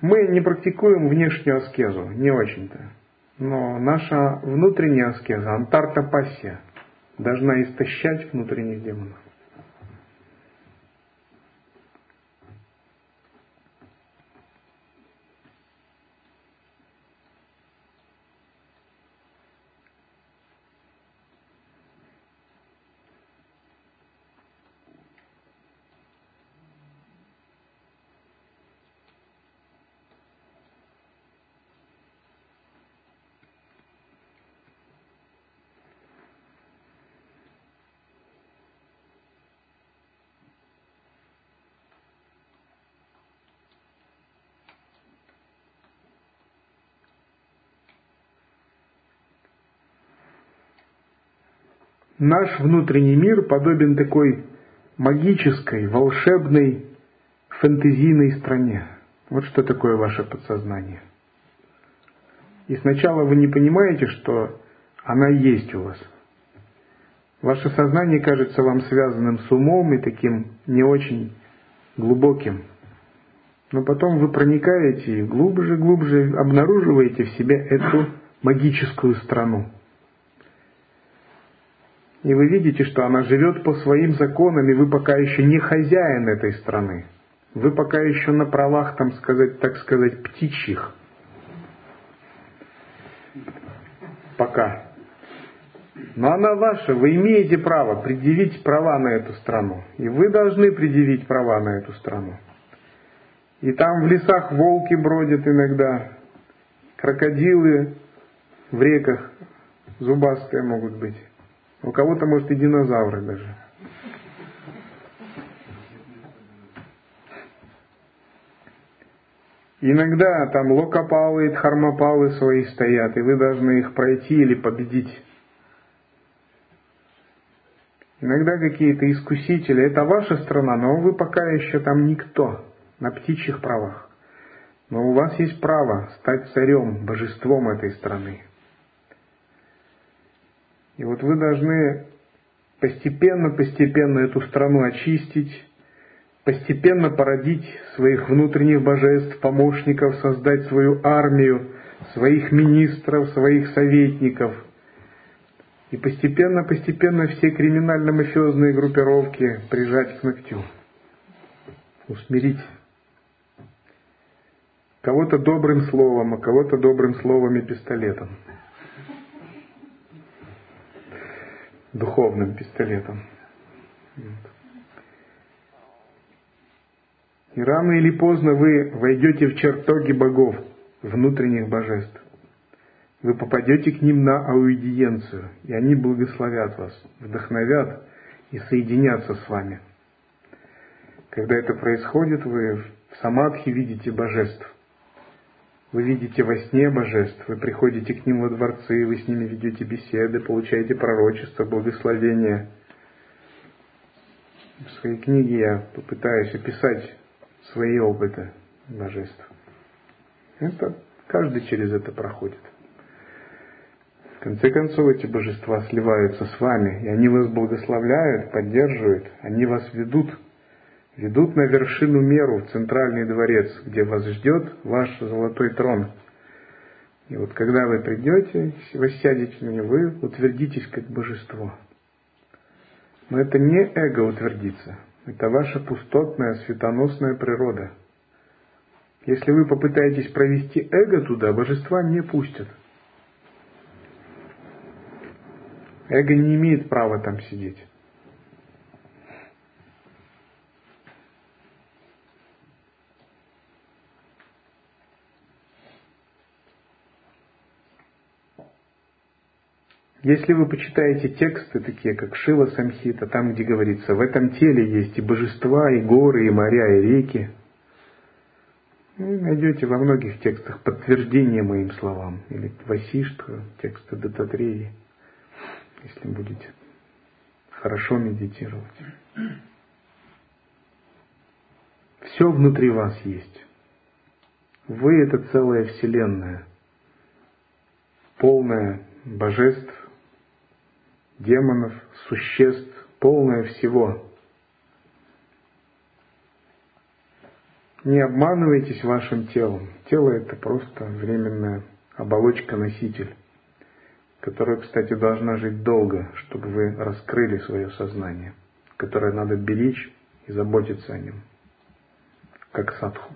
[0.00, 2.90] Мы не практикуем внешнюю аскезу, не очень-то.
[3.38, 6.60] Но наша внутренняя аскеза, антартапассия,
[7.18, 9.23] должна истощать внутренних демонов.
[52.24, 54.44] Наш внутренний мир подобен такой
[54.96, 56.86] магической, волшебной,
[57.48, 58.86] фэнтезийной стране.
[59.30, 61.00] Вот что такое ваше подсознание.
[62.68, 64.60] И сначала вы не понимаете, что
[65.04, 65.98] она есть у вас.
[67.42, 71.32] Ваше сознание кажется вам связанным с умом и таким не очень
[71.96, 72.62] глубоким.
[73.70, 78.06] Но потом вы проникаете и глубже, глубже обнаруживаете в себе эту
[78.42, 79.66] магическую страну.
[82.24, 86.26] И вы видите, что она живет по своим законам, и вы пока еще не хозяин
[86.26, 87.04] этой страны.
[87.54, 90.94] Вы пока еще на правах, там сказать, так сказать, птичьих.
[94.38, 94.84] Пока.
[96.16, 99.84] Но она ваша, вы имеете право предъявить права на эту страну.
[99.98, 102.32] И вы должны предъявить права на эту страну.
[103.60, 106.08] И там в лесах волки бродят иногда,
[106.96, 107.94] крокодилы
[108.70, 109.30] в реках
[110.00, 111.16] зубастые могут быть.
[111.84, 113.54] У кого-то, может, и динозавры даже.
[119.82, 125.22] Иногда там локопалы и дхармопалы свои стоят, и вы должны их пройти или победить.
[128.22, 132.64] Иногда какие-то искусители, это ваша страна, но вы пока еще там никто,
[132.98, 134.08] на птичьих правах.
[134.88, 138.40] Но у вас есть право стать царем, божеством этой страны.
[140.96, 142.06] И вот вы должны
[142.80, 145.50] постепенно-постепенно эту страну очистить,
[146.44, 147.66] постепенно породить
[147.96, 151.72] своих внутренних божеств, помощников, создать свою армию,
[152.12, 154.54] своих министров, своих советников.
[155.90, 160.62] И постепенно-постепенно все криминально-мафиозные группировки прижать к ногтю,
[162.08, 162.60] усмирить.
[165.02, 168.28] Кого-то добрым словом, а кого-то добрым словом и пистолетом.
[171.94, 173.22] Духовным пистолетом.
[177.54, 180.56] И рано или поздно вы войдете в чертоги богов,
[181.02, 182.20] внутренних божеств.
[183.22, 188.02] Вы попадете к ним на аудиенцию, и они благословят вас, вдохновят
[188.50, 189.80] и соединятся с вами.
[191.30, 194.73] Когда это происходит, вы в самадхи видите божеств.
[195.94, 199.84] Вы видите во сне божеств, вы приходите к ним во дворцы, вы с ними ведете
[199.84, 202.68] беседы, получаете пророчество, благословение.
[204.84, 207.14] В своей книге я попытаюсь описать
[207.72, 208.50] свои опыты
[208.88, 209.48] божеств.
[210.58, 210.96] Это
[211.28, 212.58] каждый через это проходит.
[214.38, 219.88] В конце концов, эти божества сливаются с вами, и они вас благословляют, поддерживают, они вас
[219.94, 220.36] ведут–
[221.16, 226.10] ведут на вершину меру в центральный дворец, где вас ждет ваш золотой трон.
[227.28, 231.72] И вот когда вы придете, вы сядете на него, вы утвердитесь как божество.
[233.30, 237.92] Но это не эго утвердится, это ваша пустотная, светоносная природа.
[239.24, 242.68] Если вы попытаетесь провести эго туда, божества не пустят.
[246.10, 247.82] Эго не имеет права там сидеть.
[260.24, 265.18] Если вы почитаете тексты, такие как Шива Самхита, там, где говорится, в этом теле есть
[265.18, 267.50] и божества, и горы, и моря, и реки,
[269.18, 272.40] вы найдете во многих текстах подтверждение моим словам.
[272.48, 274.92] Или Васиштха, тексты Дататреи,
[276.02, 276.72] если будете
[277.68, 278.84] хорошо медитировать.
[282.22, 283.66] Все внутри вас есть.
[284.88, 286.64] Вы— это целая вселенная,
[288.38, 290.03] полная божеств,
[291.44, 291.92] демонов,
[292.28, 292.90] существ,
[293.20, 294.22] полное всего.
[298.04, 299.88] Не обманывайтесь вашим телом.
[300.10, 301.82] Тело это просто временная
[302.16, 303.34] оболочка-носитель,
[304.40, 308.54] которая, кстати, должна жить долго, чтобы вы раскрыли свое сознание,
[308.96, 310.12] которое надо беречь
[310.46, 311.40] и заботиться о нем,
[312.72, 313.32] как садху.